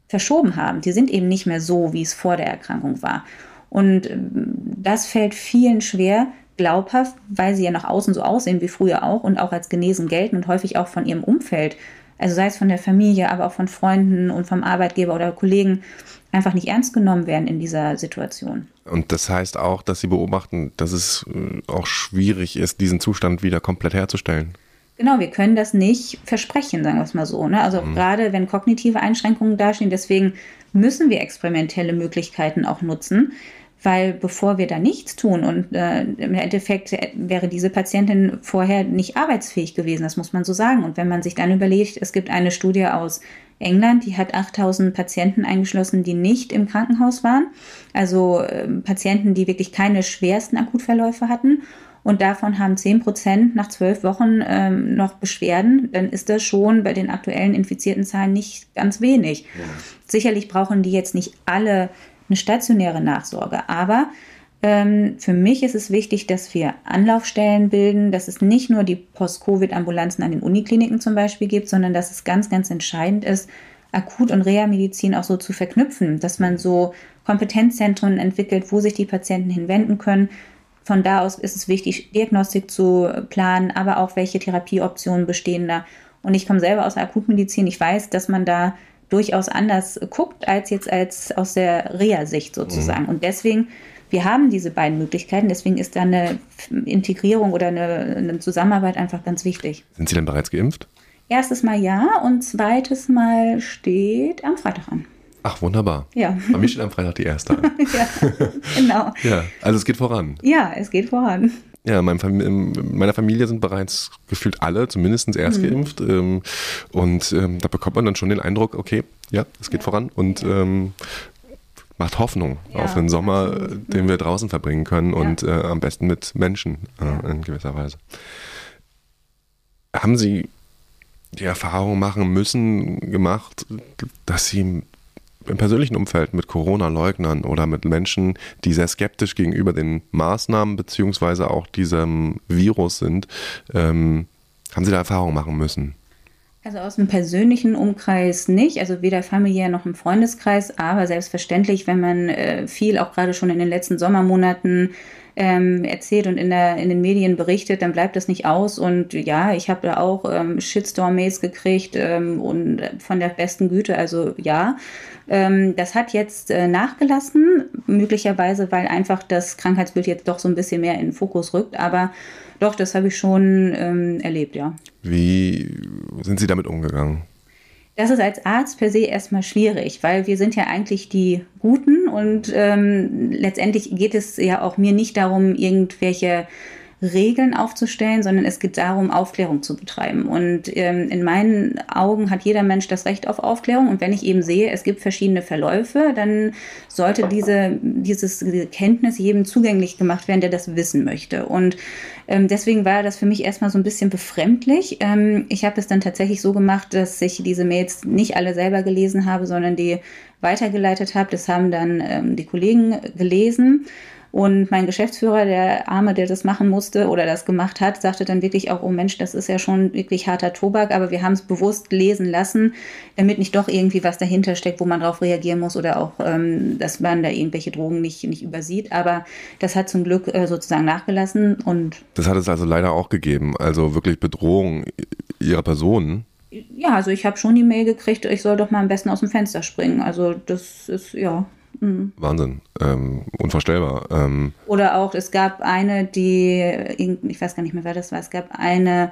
[0.07, 0.81] verschoben haben.
[0.81, 3.25] Die sind eben nicht mehr so, wie es vor der Erkrankung war.
[3.69, 6.27] Und ähm, das fällt vielen schwer,
[6.59, 10.09] glaubhaft, weil sie ja nach außen so aussehen wie früher auch und auch als genesen
[10.09, 11.77] gelten und häufig auch von ihrem Umfeld,
[12.17, 15.83] also sei es von der Familie, aber auch von Freunden und vom Arbeitgeber oder Kollegen,
[16.33, 18.67] einfach nicht ernst genommen werden in dieser Situation.
[18.83, 23.41] Und das heißt auch, dass Sie beobachten, dass es äh, auch schwierig ist, diesen Zustand
[23.41, 24.53] wieder komplett herzustellen.
[24.97, 27.47] Genau, wir können das nicht versprechen, sagen wir es mal so.
[27.47, 27.61] Ne?
[27.61, 27.95] Also mhm.
[27.95, 30.33] gerade wenn kognitive Einschränkungen dastehen, deswegen
[30.73, 33.31] müssen wir experimentelle Möglichkeiten auch nutzen.
[33.81, 39.15] Weil bevor wir da nichts tun und äh, im Endeffekt wäre diese Patientin vorher nicht
[39.15, 40.83] arbeitsfähig gewesen, das muss man so sagen.
[40.83, 43.21] Und wenn man sich dann überlegt, es gibt eine Studie aus
[43.59, 47.47] England, die hat 8000 Patienten eingeschlossen, die nicht im Krankenhaus waren.
[47.93, 51.63] Also äh, Patienten, die wirklich keine schwersten Akutverläufe hatten.
[52.03, 55.89] Und davon haben 10 Prozent nach zwölf Wochen ähm, noch Beschwerden.
[55.91, 59.41] Dann ist das schon bei den aktuellen infizierten Zahlen nicht ganz wenig.
[59.41, 59.65] Ja.
[60.07, 61.89] Sicherlich brauchen die jetzt nicht alle
[62.29, 63.67] eine stationäre Nachsorge.
[63.67, 64.09] Aber
[64.61, 68.95] ähm, für mich ist es wichtig, dass wir Anlaufstellen bilden, dass es nicht nur die
[68.95, 73.49] Post-Covid-Ambulanzen an den Unikliniken zum Beispiel gibt, sondern dass es ganz, ganz entscheidend ist,
[73.91, 76.93] Akut- und Reha-Medizin auch so zu verknüpfen, dass man so
[77.25, 80.29] Kompetenzzentren entwickelt, wo sich die Patienten hinwenden können.
[80.83, 85.85] Von da aus ist es wichtig, Diagnostik zu planen, aber auch welche Therapieoptionen bestehen da.
[86.21, 87.65] Und ich komme selber aus der Akutmedizin.
[87.65, 88.75] Ich weiß, dass man da
[89.09, 93.03] durchaus anders guckt als jetzt als aus der Reha-Sicht sozusagen.
[93.03, 93.09] Mhm.
[93.09, 93.67] Und deswegen
[94.09, 96.39] wir haben diese beiden Möglichkeiten, deswegen ist da eine
[96.85, 99.85] Integrierung oder eine, eine Zusammenarbeit einfach ganz wichtig.
[99.95, 100.87] Sind Sie denn bereits geimpft?
[101.27, 105.05] Erstes Mal ja und zweites Mal steht am Freitag an.
[105.43, 106.07] Ach, wunderbar.
[106.15, 106.37] Ja.
[106.51, 107.71] Bei mir steht am Freitag die erste an.
[107.93, 108.07] ja,
[108.75, 109.13] genau.
[109.23, 110.37] Ja, also es geht voran.
[110.41, 111.51] Ja, es geht voran.
[111.85, 115.69] Ja, mein Fam in meiner Familie sind bereits gefühlt alle zumindest erst mhm.
[115.69, 116.01] geimpft.
[116.01, 116.41] Ähm,
[116.91, 119.85] und ähm, da bekommt man dann schon den Eindruck, okay, ja, es geht ja.
[119.85, 120.11] voran.
[120.13, 120.93] Und ähm,
[121.97, 123.93] macht Hoffnung ja, auf einen Sommer, absolut.
[123.93, 125.19] den wir draußen verbringen können ja.
[125.19, 127.97] und äh, am besten mit Menschen äh, in gewisser Weise.
[129.93, 130.49] Haben Sie
[131.31, 133.65] die Erfahrung machen müssen, gemacht,
[134.25, 134.83] dass Sie
[135.49, 141.49] im persönlichen Umfeld mit Corona-Leugnern oder mit Menschen, die sehr skeptisch gegenüber den Maßnahmen beziehungsweise
[141.49, 143.27] auch diesem Virus sind,
[143.73, 144.27] ähm,
[144.75, 145.95] haben Sie da Erfahrungen machen müssen?
[146.63, 152.01] Also aus dem persönlichen Umkreis nicht, also weder familiär noch im Freundeskreis, aber selbstverständlich, wenn
[152.01, 154.91] man äh, viel auch gerade schon in den letzten Sommermonaten
[155.39, 158.77] ähm, erzählt und in, der, in den Medien berichtet, dann bleibt das nicht aus.
[158.77, 163.97] Und ja, ich habe da auch ähm, Shitstorm-Mails gekriegt ähm, und von der besten Güte,
[163.97, 164.77] also ja.
[165.29, 170.55] Ähm, das hat jetzt äh, nachgelassen, möglicherweise, weil einfach das Krankheitsbild jetzt doch so ein
[170.55, 171.79] bisschen mehr in den Fokus rückt.
[171.79, 172.11] Aber
[172.59, 174.73] doch, das habe ich schon ähm, erlebt, ja.
[175.03, 175.73] Wie
[176.23, 177.28] sind Sie damit umgegangen?
[177.99, 182.07] Das ist als Arzt per se erstmal schwierig, weil wir sind ja eigentlich die Guten
[182.07, 186.47] und ähm, letztendlich geht es ja auch mir nicht darum, irgendwelche
[187.01, 190.23] Regeln aufzustellen, sondern es geht darum, Aufklärung zu betreiben.
[190.23, 193.87] Und ähm, in meinen Augen hat jeder Mensch das Recht auf Aufklärung.
[193.87, 196.53] Und wenn ich eben sehe, es gibt verschiedene Verläufe, dann
[196.89, 201.45] sollte diese, dieses, diese Kenntnis jedem zugänglich gemacht werden, der das wissen möchte.
[201.45, 201.77] Und
[202.27, 204.97] ähm, deswegen war das für mich erstmal so ein bisschen befremdlich.
[204.99, 208.83] Ähm, ich habe es dann tatsächlich so gemacht, dass ich diese Mails nicht alle selber
[208.83, 209.99] gelesen habe, sondern die
[210.41, 211.31] weitergeleitet habe.
[211.31, 213.85] Das haben dann ähm, die Kollegen gelesen.
[214.31, 218.41] Und mein Geschäftsführer, der Arme, der das machen musste oder das gemacht hat, sagte dann
[218.41, 221.41] wirklich auch, oh Mensch, das ist ja schon wirklich harter Tobak, aber wir haben es
[221.41, 222.75] bewusst lesen lassen,
[223.15, 226.77] damit nicht doch irgendwie was dahinter steckt, wo man darauf reagieren muss oder auch, ähm,
[226.77, 228.91] dass man da irgendwelche Drogen nicht, nicht übersieht.
[228.91, 229.25] Aber
[229.57, 231.97] das hat zum Glück äh, sozusagen nachgelassen und.
[232.13, 233.55] Das hat es also leider auch gegeben.
[233.57, 234.85] Also wirklich Bedrohung
[235.39, 236.25] ihrer Person.
[236.51, 239.19] Ja, also ich habe schon die Mail gekriegt, ich soll doch mal am besten aus
[239.19, 240.01] dem Fenster springen.
[240.01, 241.45] Also das ist, ja,
[241.79, 242.13] Mhm.
[242.17, 244.07] Wahnsinn, ähm, unvorstellbar.
[244.11, 246.61] Ähm, Oder auch, es gab eine, die,
[247.27, 249.11] ich weiß gar nicht mehr, wer das war, es gab eine,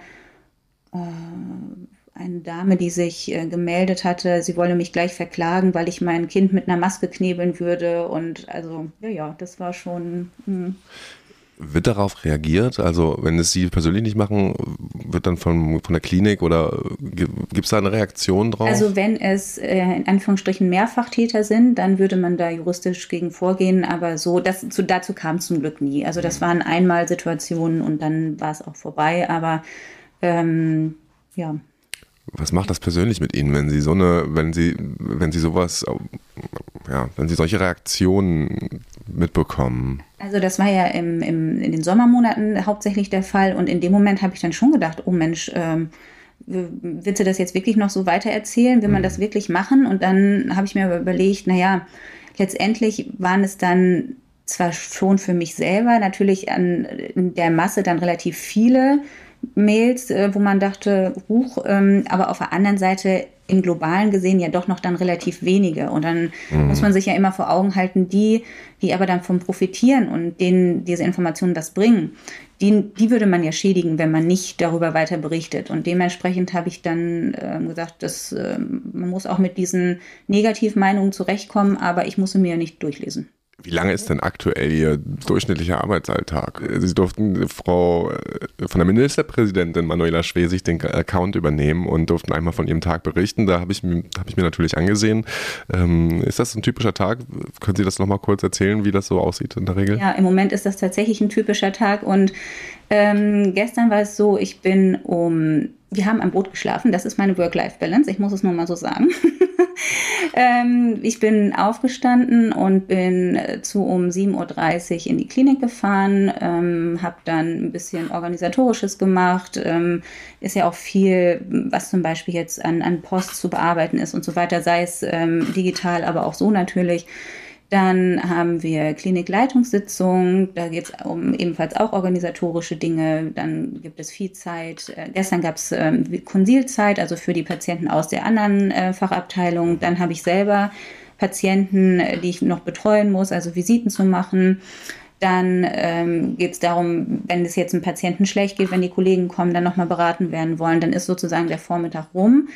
[0.93, 0.97] äh,
[2.13, 6.27] eine Dame, die sich äh, gemeldet hatte, sie wolle mich gleich verklagen, weil ich mein
[6.27, 8.07] Kind mit einer Maske knebeln würde.
[8.07, 10.31] Und also, ja, ja, das war schon.
[10.45, 10.73] Mh.
[11.59, 12.79] Wird darauf reagiert?
[12.79, 14.53] Also wenn es Sie persönlich nicht machen,
[15.09, 18.67] wird dann von, von der Klinik oder gibt es da eine Reaktion drauf?
[18.67, 23.85] Also wenn es äh, in Anführungsstrichen Mehrfachtäter sind, dann würde man da juristisch gegen vorgehen,
[23.85, 26.05] aber so, das, zu, dazu kam zum Glück nie.
[26.05, 29.63] Also das waren einmal Situationen und dann war es auch vorbei, aber
[30.21, 30.95] ähm,
[31.35, 31.55] ja.
[32.33, 35.85] Was macht das persönlich mit Ihnen, wenn Sie so eine, wenn Sie, wenn Sie sowas,
[36.89, 40.03] ja, wenn Sie solche Reaktionen mitbekommen?
[40.19, 43.91] Also das war ja im, im, in den Sommermonaten hauptsächlich der Fall und in dem
[43.91, 45.89] Moment habe ich dann schon gedacht, oh Mensch, ähm,
[46.45, 48.81] willst du das jetzt wirklich noch so weiter erzählen?
[48.81, 49.23] Will man das mhm.
[49.23, 49.85] wirklich machen?
[49.85, 51.85] Und dann habe ich mir überlegt, naja,
[52.37, 57.99] letztendlich waren es dann zwar schon für mich selber natürlich an in der Masse dann
[57.99, 58.99] relativ viele
[59.55, 64.39] Mails, äh, wo man dachte, huch, ähm, aber auf der anderen Seite im globalen gesehen
[64.39, 65.89] ja doch noch dann relativ wenige.
[65.89, 66.67] Und dann mhm.
[66.67, 68.43] muss man sich ja immer vor Augen halten, die,
[68.81, 72.11] die aber dann vom profitieren und denen diese Informationen das bringen,
[72.59, 75.69] die, die würde man ja schädigen, wenn man nicht darüber weiter berichtet.
[75.69, 81.11] Und dementsprechend habe ich dann äh, gesagt, dass äh, man muss auch mit diesen Negativmeinungen
[81.11, 83.29] zurechtkommen, aber ich muss sie mir ja nicht durchlesen.
[83.63, 86.61] Wie lange ist denn aktuell Ihr durchschnittlicher Arbeitsalltag?
[86.77, 92.53] Sie durften Frau äh, von der Ministerpräsidentin Manuela Schwesig den Account übernehmen und durften einmal
[92.53, 93.47] von ihrem Tag berichten.
[93.47, 93.81] Da habe ich,
[94.17, 95.25] hab ich mir natürlich angesehen.
[95.73, 97.19] Ähm, ist das ein typischer Tag?
[97.59, 99.97] Können Sie das nochmal kurz erzählen, wie das so aussieht in der Regel?
[99.97, 102.33] Ja, im Moment ist das tatsächlich ein typischer Tag und
[102.91, 107.17] ähm, gestern war es so, ich bin um, wir haben am Boot geschlafen, das ist
[107.17, 109.09] meine Work-Life-Balance, ich muss es nur mal so sagen.
[110.33, 116.31] ähm, ich bin aufgestanden und bin äh, zu um 7.30 Uhr in die Klinik gefahren,
[116.41, 120.01] ähm, habe dann ein bisschen organisatorisches gemacht, ähm,
[120.41, 124.25] ist ja auch viel, was zum Beispiel jetzt an, an Post zu bearbeiten ist und
[124.25, 127.05] so weiter, sei es ähm, digital, aber auch so natürlich.
[127.69, 133.31] Dann haben wir Klinikleitungssitzungen, da geht es um ebenfalls auch organisatorische Dinge.
[133.35, 134.93] Dann gibt es viel Zeit.
[134.95, 139.79] Äh, gestern gab es ähm, Konsilzeit, also für die Patienten aus der anderen äh, Fachabteilung.
[139.79, 140.71] Dann habe ich selber
[141.17, 144.61] Patienten, die ich noch betreuen muss, also Visiten zu machen.
[145.19, 149.27] Dann ähm, geht es darum, wenn es jetzt einem Patienten schlecht geht, wenn die Kollegen
[149.27, 152.49] kommen, dann nochmal beraten werden wollen, dann ist sozusagen der Vormittag rum.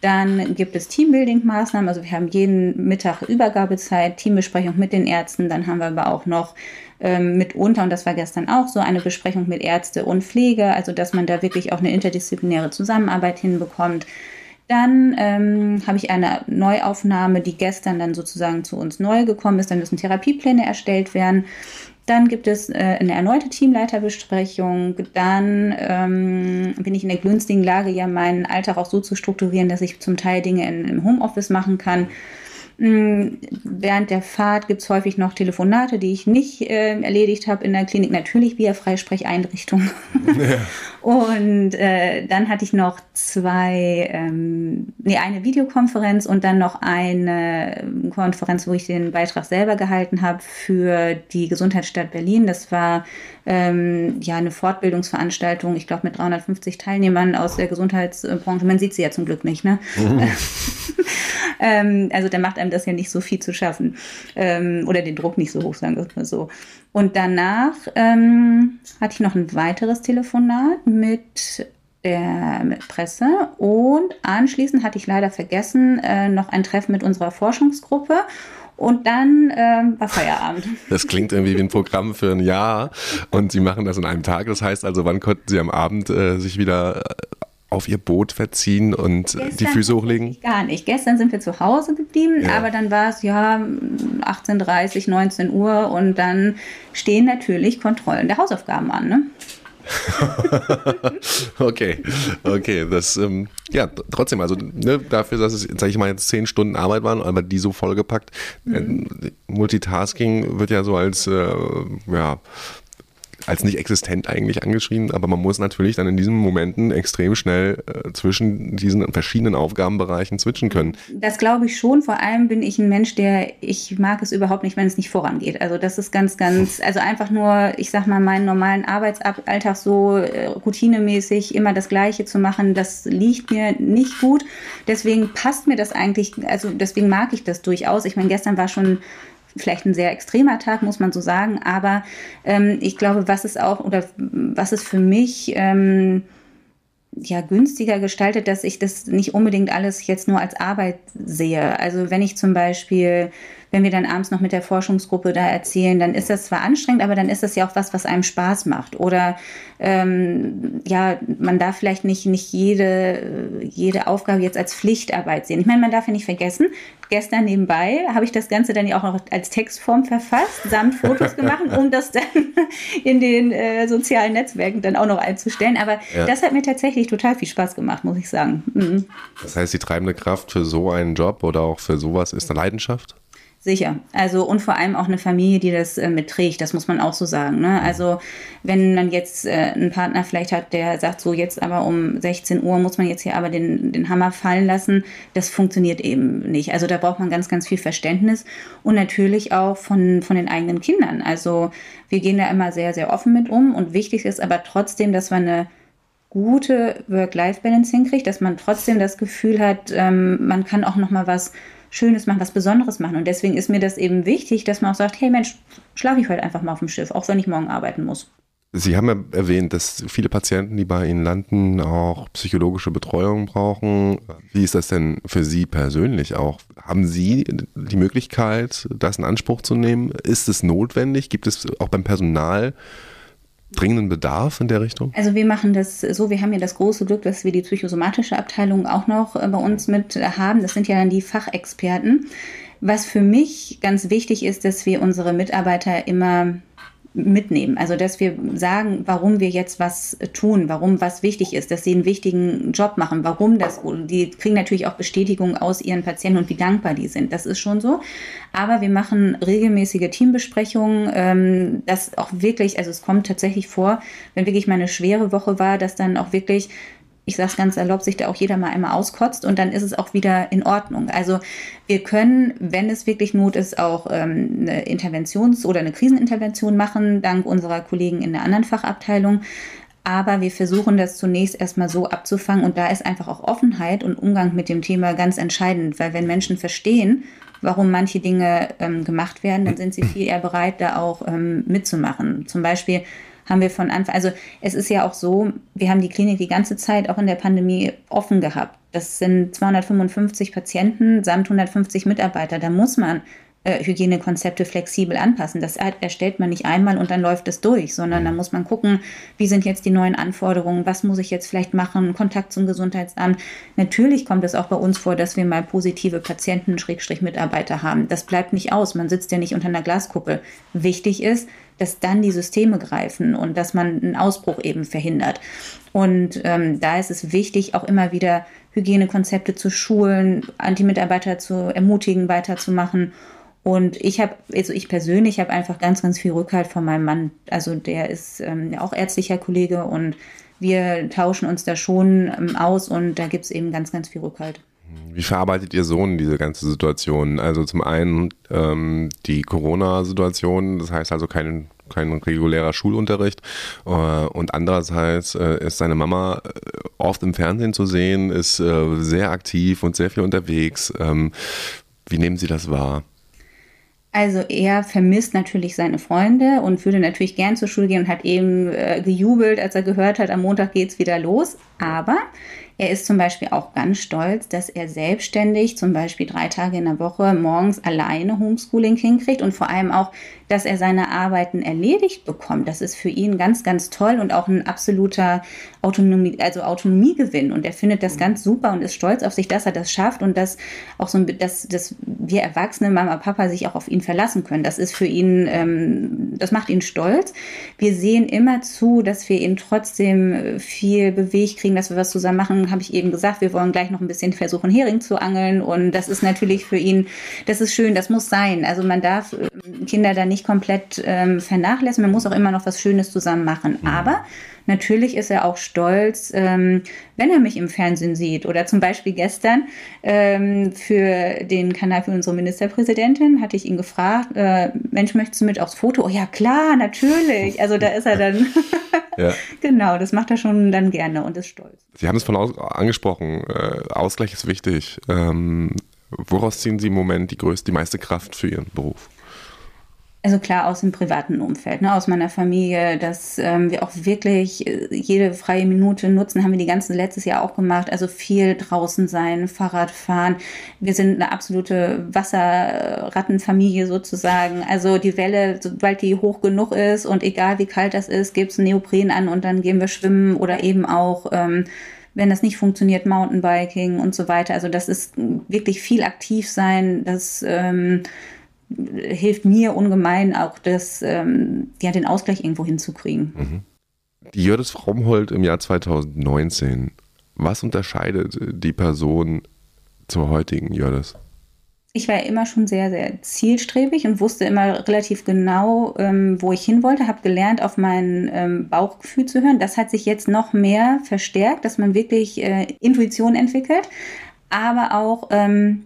[0.00, 5.66] Dann gibt es Teambuilding-Maßnahmen, also wir haben jeden Mittag Übergabezeit, Teambesprechung mit den Ärzten, dann
[5.66, 6.54] haben wir aber auch noch
[7.00, 10.92] ähm, mitunter, und das war gestern auch so, eine Besprechung mit Ärzte und Pflege, also
[10.92, 14.06] dass man da wirklich auch eine interdisziplinäre Zusammenarbeit hinbekommt.
[14.68, 19.70] Dann ähm, habe ich eine Neuaufnahme, die gestern dann sozusagen zu uns neu gekommen ist.
[19.70, 21.44] Dann müssen Therapiepläne erstellt werden.
[22.06, 24.94] Dann gibt es äh, eine erneute Teamleiterbesprechung.
[25.12, 29.68] Dann ähm, bin ich in der günstigen Lage, ja meinen Alltag auch so zu strukturieren,
[29.68, 32.06] dass ich zum Teil Dinge in, im Homeoffice machen kann.
[32.78, 37.64] Mm, während der Fahrt gibt es häufig noch Telefonate, die ich nicht äh, erledigt habe
[37.64, 39.90] in der Klinik, natürlich via Freisprecheinrichtung.
[40.26, 40.58] Ja.
[41.00, 47.82] und äh, dann hatte ich noch zwei, ähm, nee, eine Videokonferenz und dann noch eine
[48.10, 52.46] Konferenz, wo ich den Beitrag selber gehalten habe für die Gesundheitsstadt Berlin.
[52.46, 53.06] Das war
[53.46, 58.66] ähm, ja eine Fortbildungsveranstaltung, ich glaube mit 350 Teilnehmern aus der Gesundheitsbranche.
[58.66, 59.78] Man sieht sie ja zum Glück nicht, ne?
[59.96, 60.28] Mhm.
[61.60, 63.96] ähm, also da macht einem das ja nicht so viel zu schaffen.
[64.34, 66.48] Ähm, oder den Druck nicht so hoch, sagen wir mal so.
[66.92, 71.66] Und danach ähm, hatte ich noch ein weiteres Telefonat mit
[72.04, 77.32] der mit Presse und anschließend hatte ich leider vergessen, äh, noch ein Treffen mit unserer
[77.32, 78.14] Forschungsgruppe
[78.76, 80.68] und dann ähm, war Feierabend.
[80.88, 82.90] Das klingt irgendwie wie ein Programm für ein Jahr
[83.30, 84.46] und Sie machen das in einem Tag.
[84.46, 87.02] Das heißt also, wann konnten Sie am Abend äh, sich wieder
[87.68, 90.40] auf ihr Boot verziehen und Gestern die Füße hochlegen?
[90.40, 90.86] Gar nicht.
[90.86, 92.56] Gestern sind wir zu Hause geblieben, ja.
[92.56, 96.56] aber dann war es ja 18.30, 19 Uhr und dann
[96.92, 99.08] stehen natürlich Kontrollen der Hausaufgaben an.
[99.08, 99.22] Ne?
[101.58, 102.02] okay,
[102.42, 106.46] okay, das, ähm, ja, trotzdem, also ne, dafür, dass es, sag ich mal, jetzt zehn
[106.46, 108.30] Stunden Arbeit waren, aber die so vollgepackt.
[108.64, 109.06] Mhm.
[109.22, 111.54] Äh, Multitasking wird ja so als, äh,
[112.06, 112.40] ja,
[113.46, 117.82] als nicht existent eigentlich angeschrieben, aber man muss natürlich dann in diesen Momenten extrem schnell
[117.86, 120.96] äh, zwischen diesen verschiedenen Aufgabenbereichen switchen können.
[121.12, 122.02] Das glaube ich schon.
[122.02, 125.10] Vor allem bin ich ein Mensch, der ich mag es überhaupt nicht, wenn es nicht
[125.10, 125.60] vorangeht.
[125.60, 130.16] Also das ist ganz, ganz, also einfach nur, ich sag mal, meinen normalen Arbeitsalltag so
[130.16, 134.44] äh, routinemäßig immer das Gleiche zu machen, das liegt mir nicht gut.
[134.86, 138.04] Deswegen passt mir das eigentlich, also deswegen mag ich das durchaus.
[138.04, 138.98] Ich meine, gestern war schon
[139.56, 141.60] vielleicht ein sehr extremer Tag, muss man so sagen.
[141.62, 142.04] Aber
[142.44, 146.22] ähm, ich glaube, was es auch oder was es für mich ähm,
[147.12, 151.78] ja günstiger gestaltet, dass ich das nicht unbedingt alles jetzt nur als Arbeit sehe.
[151.78, 153.30] Also wenn ich zum Beispiel
[153.70, 157.02] wenn wir dann abends noch mit der Forschungsgruppe da erzählen, dann ist das zwar anstrengend,
[157.02, 158.98] aber dann ist das ja auch was, was einem Spaß macht.
[158.98, 159.36] Oder
[159.78, 165.60] ähm, ja, man darf vielleicht nicht, nicht jede, jede Aufgabe jetzt als Pflichtarbeit sehen.
[165.60, 166.68] Ich meine, man darf ja nicht vergessen,
[167.10, 171.36] gestern nebenbei habe ich das Ganze dann ja auch noch als Textform verfasst, samt Fotos
[171.36, 172.22] gemacht, um das dann
[173.04, 175.76] in den äh, sozialen Netzwerken dann auch noch einzustellen.
[175.76, 176.26] Aber ja.
[176.26, 178.62] das hat mir tatsächlich total viel Spaß gemacht, muss ich sagen.
[178.74, 179.04] Mhm.
[179.42, 182.60] Das heißt, die treibende Kraft für so einen Job oder auch für sowas ist eine
[182.60, 183.14] Leidenschaft?
[183.66, 183.96] Sicher.
[184.12, 187.14] Also und vor allem auch eine Familie, die das äh, mitträgt, das muss man auch
[187.14, 187.58] so sagen.
[187.58, 187.82] Ne?
[187.82, 188.20] Also
[188.62, 192.62] wenn man jetzt äh, einen Partner vielleicht hat, der sagt, so jetzt aber um 16
[192.62, 195.02] Uhr muss man jetzt hier aber den, den Hammer fallen lassen,
[195.34, 196.74] das funktioniert eben nicht.
[196.74, 198.44] Also da braucht man ganz, ganz viel Verständnis
[198.84, 201.20] und natürlich auch von, von den eigenen Kindern.
[201.20, 201.72] Also
[202.08, 205.32] wir gehen da immer sehr, sehr offen mit um und wichtig ist aber trotzdem, dass
[205.32, 205.66] man eine
[206.30, 211.26] gute Work-Life-Balance hinkriegt, dass man trotzdem das Gefühl hat, ähm, man kann auch noch mal
[211.26, 211.52] was
[211.90, 213.16] Schönes machen, was Besonderes machen.
[213.16, 215.56] Und deswegen ist mir das eben wichtig, dass man auch sagt, hey Mensch,
[215.94, 218.30] schlafe ich heute einfach mal auf dem Schiff, auch wenn ich morgen arbeiten muss.
[218.72, 224.18] Sie haben ja erwähnt, dass viele Patienten, die bei Ihnen landen, auch psychologische Betreuung brauchen.
[224.52, 226.60] Wie ist das denn für Sie persönlich auch?
[226.82, 227.44] Haben Sie
[227.74, 230.10] die Möglichkeit, das in Anspruch zu nehmen?
[230.24, 231.30] Ist es notwendig?
[231.30, 232.74] Gibt es auch beim Personal
[233.72, 235.12] dringenden Bedarf in der Richtung?
[235.16, 238.38] Also wir machen das so, wir haben ja das große Glück, dass wir die psychosomatische
[238.38, 240.62] Abteilung auch noch äh, bei uns mit haben.
[240.62, 242.26] Das sind ja dann die Fachexperten.
[242.80, 246.54] Was für mich ganz wichtig ist, dass wir unsere Mitarbeiter immer
[247.16, 247.78] mitnehmen.
[247.78, 251.94] Also, dass wir sagen, warum wir jetzt was tun, warum was wichtig ist, dass sie
[251.94, 256.48] einen wichtigen Job machen, warum das, die kriegen natürlich auch Bestätigung aus ihren Patienten und
[256.50, 257.32] wie dankbar die sind.
[257.32, 258.00] Das ist schon so.
[258.52, 264.00] Aber wir machen regelmäßige Teambesprechungen, ähm, das auch wirklich, also es kommt tatsächlich vor,
[264.34, 266.68] wenn wirklich mal eine schwere Woche war, dass dann auch wirklich
[267.28, 269.82] ich sage es ganz erlaubt, sich da auch jeder mal einmal auskotzt und dann ist
[269.82, 271.10] es auch wieder in Ordnung.
[271.10, 271.40] Also
[271.88, 277.22] wir können, wenn es wirklich Not ist, auch ähm, eine Interventions- oder eine Krisenintervention machen,
[277.22, 279.40] dank unserer Kollegen in der anderen Fachabteilung.
[280.04, 284.14] Aber wir versuchen das zunächst erstmal so abzufangen und da ist einfach auch Offenheit und
[284.14, 287.24] Umgang mit dem Thema ganz entscheidend, weil wenn Menschen verstehen,
[287.60, 291.64] warum manche Dinge ähm, gemacht werden, dann sind sie viel eher bereit, da auch ähm,
[291.66, 292.46] mitzumachen.
[292.46, 293.02] Zum Beispiel
[293.46, 294.30] haben wir von Anfang, also
[294.60, 297.36] es ist ja auch so, wir haben die Klinik die ganze Zeit auch in der
[297.36, 298.78] Pandemie offen gehabt.
[298.92, 302.58] Das sind 255 Patienten samt 150 Mitarbeiter.
[302.58, 303.22] Da muss man
[303.66, 305.60] äh, Hygienekonzepte flexibel anpassen.
[305.60, 309.00] Das erstellt man nicht einmal und dann läuft es durch, sondern da muss man gucken,
[309.38, 313.40] wie sind jetzt die neuen Anforderungen, was muss ich jetzt vielleicht machen, Kontakt zum Gesundheitsamt.
[313.74, 318.06] Natürlich kommt es auch bei uns vor, dass wir mal positive Patienten, Schrägstrich Mitarbeiter haben.
[318.06, 320.40] Das bleibt nicht aus, man sitzt ja nicht unter einer Glaskuppel.
[320.72, 325.40] Wichtig ist, dass dann die Systeme greifen und dass man einen Ausbruch eben verhindert.
[325.92, 332.28] Und ähm, da ist es wichtig, auch immer wieder Hygienekonzepte zu schulen, Antimitarbeiter zu ermutigen,
[332.28, 333.12] weiterzumachen
[333.66, 337.32] und ich habe, also ich persönlich habe einfach ganz, ganz viel Rückhalt von meinem Mann.
[337.50, 340.14] Also der ist ähm, auch ärztlicher Kollege und
[340.60, 344.20] wir tauschen uns da schon ähm, aus und da gibt es eben ganz, ganz viel
[344.20, 344.60] Rückhalt.
[345.12, 347.40] Wie verarbeitet Ihr Sohn diese ganze Situation?
[347.40, 353.40] Also zum einen ähm, die Corona-Situation, das heißt also kein, kein regulärer Schulunterricht
[353.86, 356.50] äh, und andererseits äh, ist seine Mama äh,
[356.98, 360.92] oft im Fernsehen zu sehen, ist äh, sehr aktiv und sehr viel unterwegs.
[360.98, 361.32] Ähm,
[362.08, 363.02] wie nehmen Sie das wahr?
[364.16, 368.24] Also er vermisst natürlich seine Freunde und würde natürlich gern zur Schule gehen und hat
[368.24, 371.58] eben äh, gejubelt, als er gehört hat, am Montag geht's wieder los.
[371.78, 372.16] Aber
[372.78, 376.84] er ist zum Beispiel auch ganz stolz, dass er selbstständig zum Beispiel drei Tage in
[376.84, 380.12] der Woche morgens alleine Homeschooling hinkriegt und vor allem auch,
[380.48, 382.68] dass er seine Arbeiten erledigt bekommt.
[382.68, 385.42] Das ist für ihn ganz, ganz toll und auch ein absoluter
[385.82, 387.50] Autonomie, also Autonomiegewinn.
[387.50, 390.22] Und er findet das ganz super und ist stolz auf sich, dass er das schafft
[390.22, 390.56] und dass
[390.98, 394.62] auch so, dass, dass wir Erwachsene, Mama, Papa sich auch auf ihn verlassen können.
[394.62, 397.32] Das ist für ihn, ähm, das macht ihn stolz.
[397.78, 402.36] Wir sehen immer zu, dass wir ihn trotzdem viel bewegt kriegen, dass wir was zusammen
[402.36, 405.60] machen habe ich eben gesagt, wir wollen gleich noch ein bisschen versuchen, Hering zu angeln.
[405.60, 407.06] Und das ist natürlich für ihn,
[407.46, 408.64] das ist schön, das muss sein.
[408.64, 412.02] Also man darf ähm, Kinder da nicht komplett ähm, vernachlässigen.
[412.02, 413.78] Man muss auch immer noch was Schönes zusammen machen.
[413.80, 413.88] Mhm.
[413.88, 414.24] Aber
[414.66, 416.82] Natürlich ist er auch stolz, ähm,
[417.16, 418.46] wenn er mich im Fernsehen sieht.
[418.46, 419.64] Oder zum Beispiel gestern
[420.02, 425.44] ähm, für den Kanal für unsere Ministerpräsidentin hatte ich ihn gefragt, äh, Mensch, möchtest du
[425.44, 426.04] mit aufs Foto?
[426.04, 427.60] Oh ja, klar, natürlich.
[427.60, 428.46] Also da ist er dann.
[429.16, 429.32] ja.
[429.60, 431.80] Genau, das macht er schon dann gerne und ist stolz.
[431.94, 434.98] Sie haben es von aus angesprochen, äh, Ausgleich ist wichtig.
[435.08, 435.72] Ähm,
[436.10, 439.08] woraus ziehen Sie im Moment die größte, die meiste Kraft für Ihren Beruf?
[440.26, 444.66] Also klar aus dem privaten Umfeld, ne, aus meiner Familie, dass ähm, wir auch wirklich
[444.66, 447.92] äh, jede freie Minute nutzen, haben wir die ganze letztes Jahr auch gemacht.
[447.92, 450.34] Also viel draußen sein, Fahrrad fahren.
[450.80, 454.64] Wir sind eine absolute Wasserrattenfamilie sozusagen.
[454.68, 458.58] Also die Welle, sobald die hoch genug ist und egal wie kalt das ist, gibt's
[458.58, 461.66] Neopren an und dann gehen wir schwimmen oder eben auch ähm,
[462.14, 464.54] wenn das nicht funktioniert, Mountainbiking und so weiter.
[464.54, 468.02] Also das ist wirklich viel aktiv sein, das ähm,
[468.68, 473.34] hilft mir ungemein auch, das, ähm, ja, den Ausgleich irgendwo hinzukriegen.
[473.36, 473.60] Mhm.
[474.34, 476.92] Die Jördis Fromhold im Jahr 2019,
[477.36, 479.42] was unterscheidet die Person
[480.08, 481.14] zur heutigen Jördis?
[481.92, 486.62] Ich war immer schon sehr, sehr zielstrebig und wusste immer relativ genau, ähm, wo ich
[486.62, 489.58] hin wollte, habe gelernt, auf mein ähm, Bauchgefühl zu hören.
[489.58, 493.88] Das hat sich jetzt noch mehr verstärkt, dass man wirklich äh, Intuition entwickelt,
[494.50, 495.84] aber auch ähm,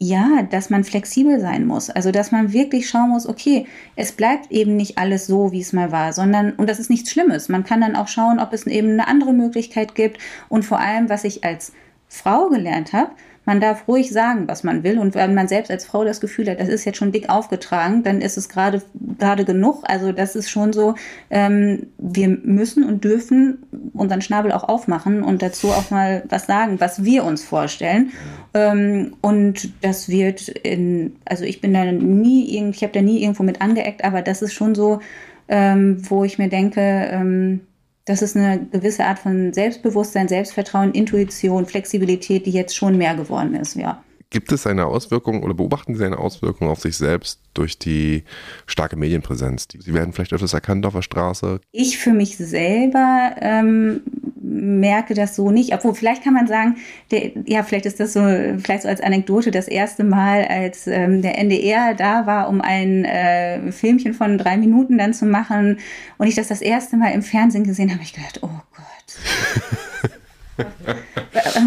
[0.00, 1.90] ja, dass man flexibel sein muss.
[1.90, 5.72] Also, dass man wirklich schauen muss, okay, es bleibt eben nicht alles so, wie es
[5.72, 7.48] mal war, sondern, und das ist nichts Schlimmes.
[7.48, 10.18] Man kann dann auch schauen, ob es eben eine andere Möglichkeit gibt.
[10.48, 11.72] Und vor allem, was ich als
[12.08, 13.10] Frau gelernt habe,
[13.48, 14.98] man darf ruhig sagen, was man will.
[14.98, 18.02] Und wenn man selbst als Frau das Gefühl hat, das ist jetzt schon dick aufgetragen,
[18.02, 18.82] dann ist es gerade
[19.18, 19.84] gerade genug.
[19.84, 20.96] Also das ist schon so,
[21.30, 26.78] ähm, wir müssen und dürfen unseren Schnabel auch aufmachen und dazu auch mal was sagen,
[26.78, 28.12] was wir uns vorstellen.
[28.52, 33.44] Ähm, und das wird in, also ich bin da nie, ich habe da nie irgendwo
[33.44, 35.00] mit angeeckt, aber das ist schon so,
[35.48, 37.60] ähm, wo ich mir denke, ähm,
[38.08, 43.54] das ist eine gewisse Art von Selbstbewusstsein, Selbstvertrauen, Intuition, Flexibilität, die jetzt schon mehr geworden
[43.54, 44.02] ist, ja.
[44.30, 48.24] Gibt es eine Auswirkung oder beobachten Sie eine Auswirkung auf sich selbst durch die
[48.66, 49.68] starke Medienpräsenz?
[49.78, 51.60] Sie werden vielleicht öfters erkannt auf der Straße.
[51.72, 54.02] Ich für mich selber ähm,
[54.42, 55.72] merke das so nicht.
[55.72, 56.76] Obwohl, vielleicht kann man sagen,
[57.10, 61.22] der, ja, vielleicht ist das so, vielleicht so als Anekdote das erste Mal, als ähm,
[61.22, 65.78] der NDR da war, um ein äh, Filmchen von drei Minuten dann zu machen
[66.18, 69.78] und ich das das erste Mal im Fernsehen gesehen habe, ich gedacht, oh Gott.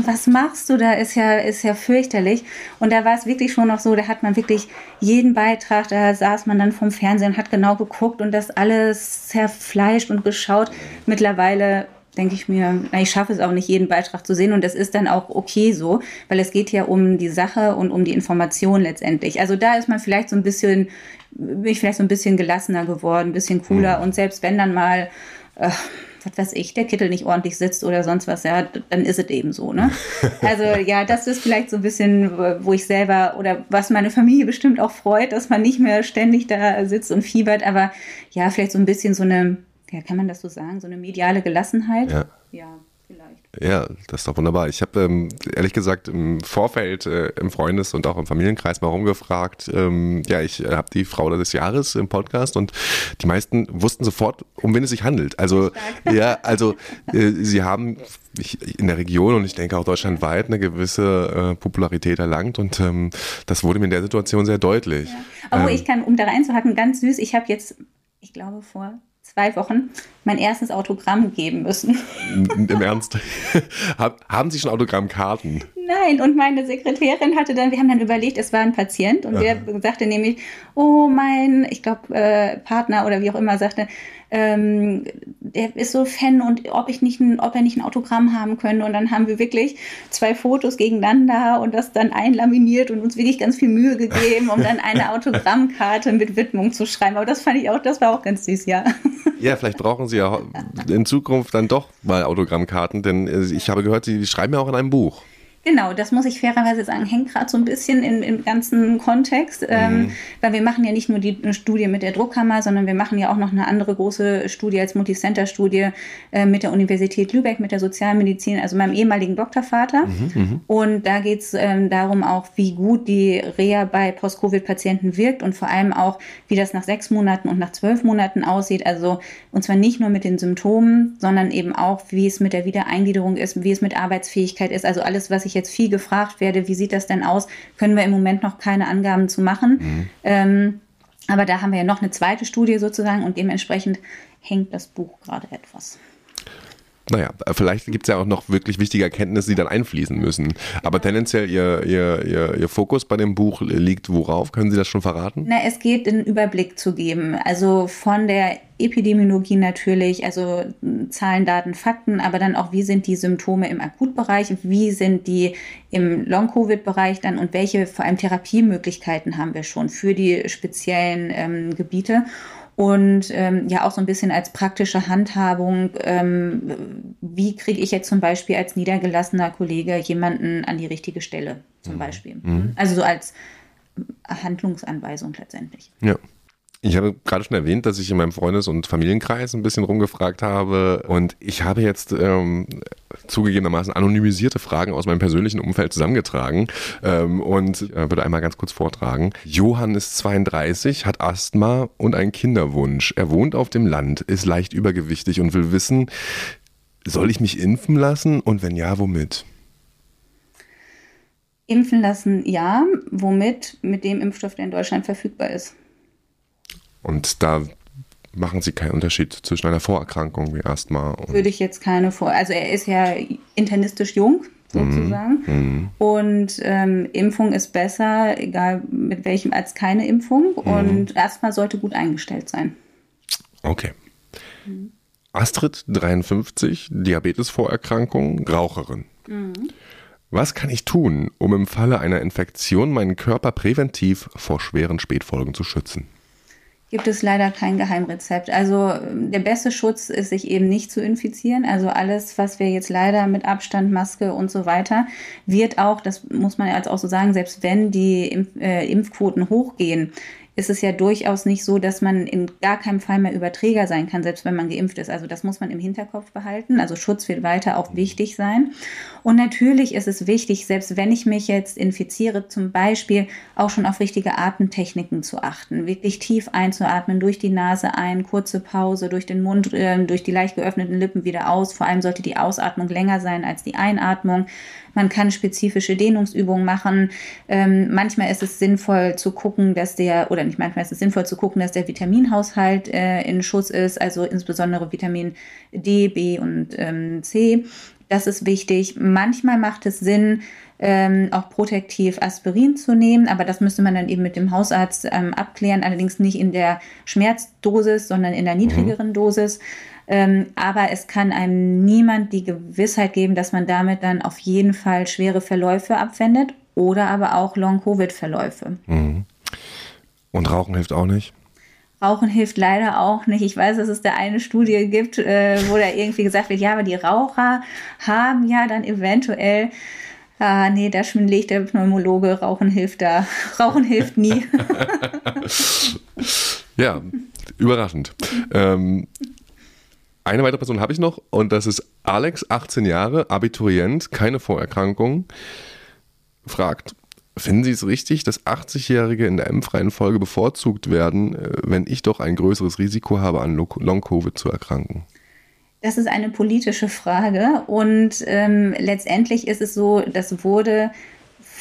[0.06, 0.94] was machst du da?
[0.94, 2.44] Ist ja, ist ja fürchterlich.
[2.80, 4.68] Und da war es wirklich schon noch so, da hat man wirklich
[5.00, 10.12] jeden Beitrag, da saß man dann vom Fernsehen, hat genau geguckt und das alles zerfleischt
[10.12, 10.72] und geschaut.
[11.06, 11.88] Mittlerweile
[12.18, 14.76] denke ich mir, na, ich schaffe es auch nicht, jeden Beitrag zu sehen und das
[14.76, 18.14] ist dann auch okay so, weil es geht ja um die Sache und um die
[18.14, 19.40] Information letztendlich.
[19.40, 20.90] Also da ist man vielleicht so ein bisschen,
[21.32, 24.04] bin ich vielleicht so ein bisschen gelassener geworden, ein bisschen cooler mhm.
[24.04, 25.10] und selbst wenn dann mal,
[25.56, 25.70] äh,
[26.24, 29.30] was weiß ich, der Kittel nicht ordentlich sitzt oder sonst was, ja, dann ist es
[29.30, 29.92] eben so, ne?
[30.42, 34.46] Also ja, das ist vielleicht so ein bisschen, wo ich selber oder was meine Familie
[34.46, 37.92] bestimmt auch freut, dass man nicht mehr ständig da sitzt und fiebert, aber
[38.32, 39.58] ja, vielleicht so ein bisschen so eine
[39.92, 42.12] ja, kann man das so sagen, so eine mediale Gelassenheit?
[42.12, 42.26] Ja.
[42.52, 42.80] Ja,
[43.12, 43.42] vielleicht.
[43.60, 44.70] Ja, das ist doch wunderbar.
[44.70, 48.88] Ich habe ähm, ehrlich gesagt im Vorfeld äh, im Freundes- und auch im Familienkreis mal
[48.88, 49.70] rumgefragt.
[49.74, 52.72] Ähm, ja, ich äh, habe die Frau des Jahres im Podcast und
[53.22, 55.38] die meisten wussten sofort, um wen es sich handelt.
[55.40, 55.72] Also
[56.12, 56.76] ja, also
[57.12, 57.98] äh, sie haben
[58.40, 62.80] ich, in der Region und ich denke auch deutschlandweit eine gewisse äh, Popularität erlangt und
[62.80, 63.10] ähm,
[63.46, 65.10] das wurde mir in der Situation sehr deutlich.
[65.10, 65.16] Ja.
[65.50, 67.76] Aber ähm, ich kann, um da reinzuhacken, ganz süß, ich habe jetzt,
[68.22, 68.94] ich glaube vor
[69.34, 69.90] zwei Wochen
[70.26, 71.98] mein erstes Autogramm geben müssen.
[72.34, 73.18] Im Ernst?
[74.30, 75.64] Haben Sie schon Autogrammkarten?
[75.76, 79.36] Nein, und meine Sekretärin hatte dann, wir haben dann überlegt, es war ein Patient und
[79.36, 79.42] Aha.
[79.42, 80.38] der sagte nämlich,
[80.76, 83.88] oh mein, ich glaube, äh, Partner oder wie auch immer sagte,
[84.32, 85.04] ähm,
[85.42, 88.58] der ist so Fan und ob ich nicht ein, ob er nicht ein Autogramm haben
[88.58, 88.86] könnte.
[88.86, 89.76] Und dann haben wir wirklich
[90.10, 94.64] zwei Fotos gegeneinander und das dann einlaminiert und uns wirklich ganz viel Mühe gegeben, um
[94.64, 97.18] dann eine Autogrammkarte mit Widmung zu schreiben.
[97.18, 98.86] Aber das fand ich auch, das war auch ganz süß, ja.
[99.42, 100.40] Ja, vielleicht brauchen Sie ja
[100.88, 104.70] in Zukunft dann doch mal Autogrammkarten, denn äh, ich habe gehört, Sie schreiben ja auch
[104.70, 105.24] in einem Buch.
[105.64, 109.64] Genau, das muss ich fairerweise sagen, hängt gerade so ein bisschen im, im ganzen Kontext,
[109.70, 110.12] ähm, mhm.
[110.42, 113.32] weil wir machen ja nicht nur die Studie mit der Druckkammer, sondern wir machen ja
[113.32, 115.90] auch noch eine andere große Studie als Multicenter-Studie
[116.32, 120.08] äh, mit der Universität Lübeck, mit der Sozialmedizin, also meinem ehemaligen Doktorvater.
[120.08, 120.62] Mhm, mhm.
[120.66, 125.54] und da geht es ähm, darum auch, wie gut die Reha bei Post-Covid-Patienten wirkt und
[125.54, 128.88] vor allem auch, wie das nach sechs Monaten und nach zwölf Monaten aussieht.
[128.88, 129.20] Also
[129.52, 133.38] und zwar nicht nur mit den Symptomen, sondern eben auch, wie es mit der Wiedereingliederung
[133.38, 134.86] ist, wie es mit Arbeitsfähigkeit ist.
[134.86, 137.48] Also alles, was ich ich jetzt viel gefragt werde, wie sieht das denn aus,
[137.78, 139.80] können wir im Moment noch keine Angaben zu machen.
[139.80, 140.10] Mhm.
[140.24, 140.82] Ähm,
[141.28, 144.00] aber da haben wir ja noch eine zweite Studie sozusagen und dementsprechend
[144.40, 146.00] hängt das Buch gerade etwas.
[147.12, 150.54] Naja, vielleicht gibt es ja auch noch wirklich wichtige Erkenntnisse, die dann einfließen müssen.
[150.82, 154.54] Aber tendenziell, Ihr, Ihr, Ihr, Ihr Fokus bei dem Buch liegt worauf?
[154.54, 155.46] Können Sie das schon verraten?
[155.46, 157.36] Na, es geht, einen Überblick zu geben.
[157.44, 160.64] Also von der Epidemiologie natürlich, also
[161.10, 165.56] Zahlen, Daten, Fakten, aber dann auch, wie sind die Symptome im Akutbereich, wie sind die
[165.92, 171.76] im Long-Covid-Bereich dann und welche vor allem Therapiemöglichkeiten haben wir schon für die speziellen ähm,
[171.76, 172.24] Gebiete
[172.82, 178.10] und ähm, ja auch so ein bisschen als praktische Handhabung, ähm, wie kriege ich jetzt
[178.10, 182.00] zum Beispiel als niedergelassener Kollege jemanden an die richtige Stelle zum mhm.
[182.00, 182.36] Beispiel.
[182.42, 182.72] Mhm.
[182.76, 183.36] Also so als
[184.28, 185.92] Handlungsanweisung letztendlich.
[186.02, 186.16] Ja.
[186.84, 190.42] Ich habe gerade schon erwähnt, dass ich in meinem Freundes- und Familienkreis ein bisschen rumgefragt
[190.42, 192.66] habe und ich habe jetzt ähm,
[193.28, 196.70] zugegebenermaßen anonymisierte Fragen aus meinem persönlichen Umfeld zusammengetragen
[197.04, 199.32] ähm, und äh, würde einmal ganz kurz vortragen.
[199.46, 203.14] Johann ist 32, hat Asthma und einen Kinderwunsch.
[203.16, 206.10] Er wohnt auf dem Land, ist leicht übergewichtig und will wissen,
[207.06, 209.46] soll ich mich impfen lassen und wenn ja, womit?
[211.68, 212.88] Impfen lassen, ja.
[213.12, 213.78] Womit?
[213.84, 215.76] Mit dem Impfstoff, der in Deutschland verfügbar ist.
[217.02, 217.64] Und da
[218.36, 221.34] machen Sie keinen Unterschied zwischen einer Vorerkrankung wie Asthma und.
[221.34, 222.32] Würde ich jetzt keine vor.
[222.32, 223.14] Also er ist ja
[223.56, 225.44] internistisch jung, sozusagen.
[225.46, 225.54] Mhm.
[225.54, 225.90] mhm.
[225.98, 230.54] Und ähm, Impfung ist besser, egal mit welchem, als keine Impfung.
[230.56, 230.72] Mhm.
[230.72, 232.76] Und Asthma sollte gut eingestellt sein.
[233.64, 233.92] Okay.
[234.66, 234.92] Mhm.
[235.34, 239.06] Astrid, 53, Diabetesvorerkrankung, Raucherin.
[239.28, 239.54] Mhm.
[240.30, 245.54] Was kann ich tun, um im Falle einer Infektion meinen Körper präventiv vor schweren Spätfolgen
[245.54, 246.08] zu schützen?
[246.92, 248.50] Gibt es leider kein Geheimrezept.
[248.50, 251.64] Also der beste Schutz ist, sich eben nicht zu infizieren.
[251.64, 255.08] Also alles, was wir jetzt leider mit Abstand, Maske und so weiter,
[255.46, 260.12] wird auch, das muss man ja auch so sagen, selbst wenn die äh, Impfquoten hochgehen,
[260.58, 264.10] ist es ja durchaus nicht so, dass man in gar keinem Fall mehr Überträger sein
[264.10, 265.10] kann, selbst wenn man geimpft ist.
[265.10, 266.82] Also das muss man im Hinterkopf behalten.
[266.82, 268.74] Also Schutz wird weiter auch wichtig sein.
[269.24, 273.86] Und natürlich ist es wichtig, selbst wenn ich mich jetzt infiziere, zum Beispiel auch schon
[273.86, 275.88] auf richtige Atemtechniken zu achten.
[275.88, 280.32] Wirklich tief einzuatmen, durch die Nase ein, kurze Pause, durch den Mund, äh, durch die
[280.32, 281.72] leicht geöffneten Lippen wieder aus.
[281.72, 284.48] Vor allem sollte die Ausatmung länger sein als die Einatmung.
[284.94, 287.12] Man kann spezifische Dehnungsübungen machen.
[287.48, 291.26] Ähm, manchmal ist es sinnvoll zu gucken, dass der, oder nicht manchmal ist es sinnvoll
[291.26, 295.36] zu gucken, dass der Vitaminhaushalt äh, in Schuss ist, also insbesondere Vitamin
[295.72, 297.66] D, B und ähm, C
[298.10, 298.96] Das ist wichtig.
[299.00, 300.42] Manchmal macht es Sinn,
[300.82, 305.08] ähm, auch protektiv Aspirin zu nehmen, aber das müsste man dann eben mit dem Hausarzt
[305.12, 308.62] ähm, abklären, allerdings nicht in der Schmerzdosis, sondern in der mhm.
[308.62, 309.14] niedrigeren mhm.
[309.14, 309.60] Dosis.
[310.08, 314.74] Ähm, aber es kann einem niemand die Gewissheit geben, dass man damit dann auf jeden
[314.74, 318.78] Fall schwere Verläufe abwendet oder aber auch Long-Covid-Verläufe.
[318.88, 319.26] Mhm.
[320.32, 321.34] Und Rauchen hilft auch nicht?
[322.02, 323.44] Rauchen hilft leider auch nicht.
[323.44, 326.74] Ich weiß, dass es da eine Studie gibt, äh, wo da irgendwie gesagt wird, ja,
[326.74, 327.62] aber die Raucher
[328.00, 329.70] haben ja dann eventuell,
[330.40, 333.28] ah, nee, da schwindelt der Pneumologe, Rauchen hilft da.
[333.60, 334.48] Rauchen hilft nie.
[336.78, 337.02] ja,
[337.60, 338.14] überraschend.
[338.52, 339.08] Ähm,
[340.32, 345.26] eine weitere Person habe ich noch und das ist Alex, 18 Jahre, Abiturient, keine Vorerkrankung,
[346.46, 346.96] fragt,
[347.38, 352.20] Finden Sie es richtig, dass 80-Jährige in der M-Reihenfolge bevorzugt werden, äh, wenn ich doch
[352.20, 355.06] ein größeres Risiko habe, an Long-Covid zu erkranken?
[355.82, 360.92] Das ist eine politische Frage und ähm, letztendlich ist es so, das wurde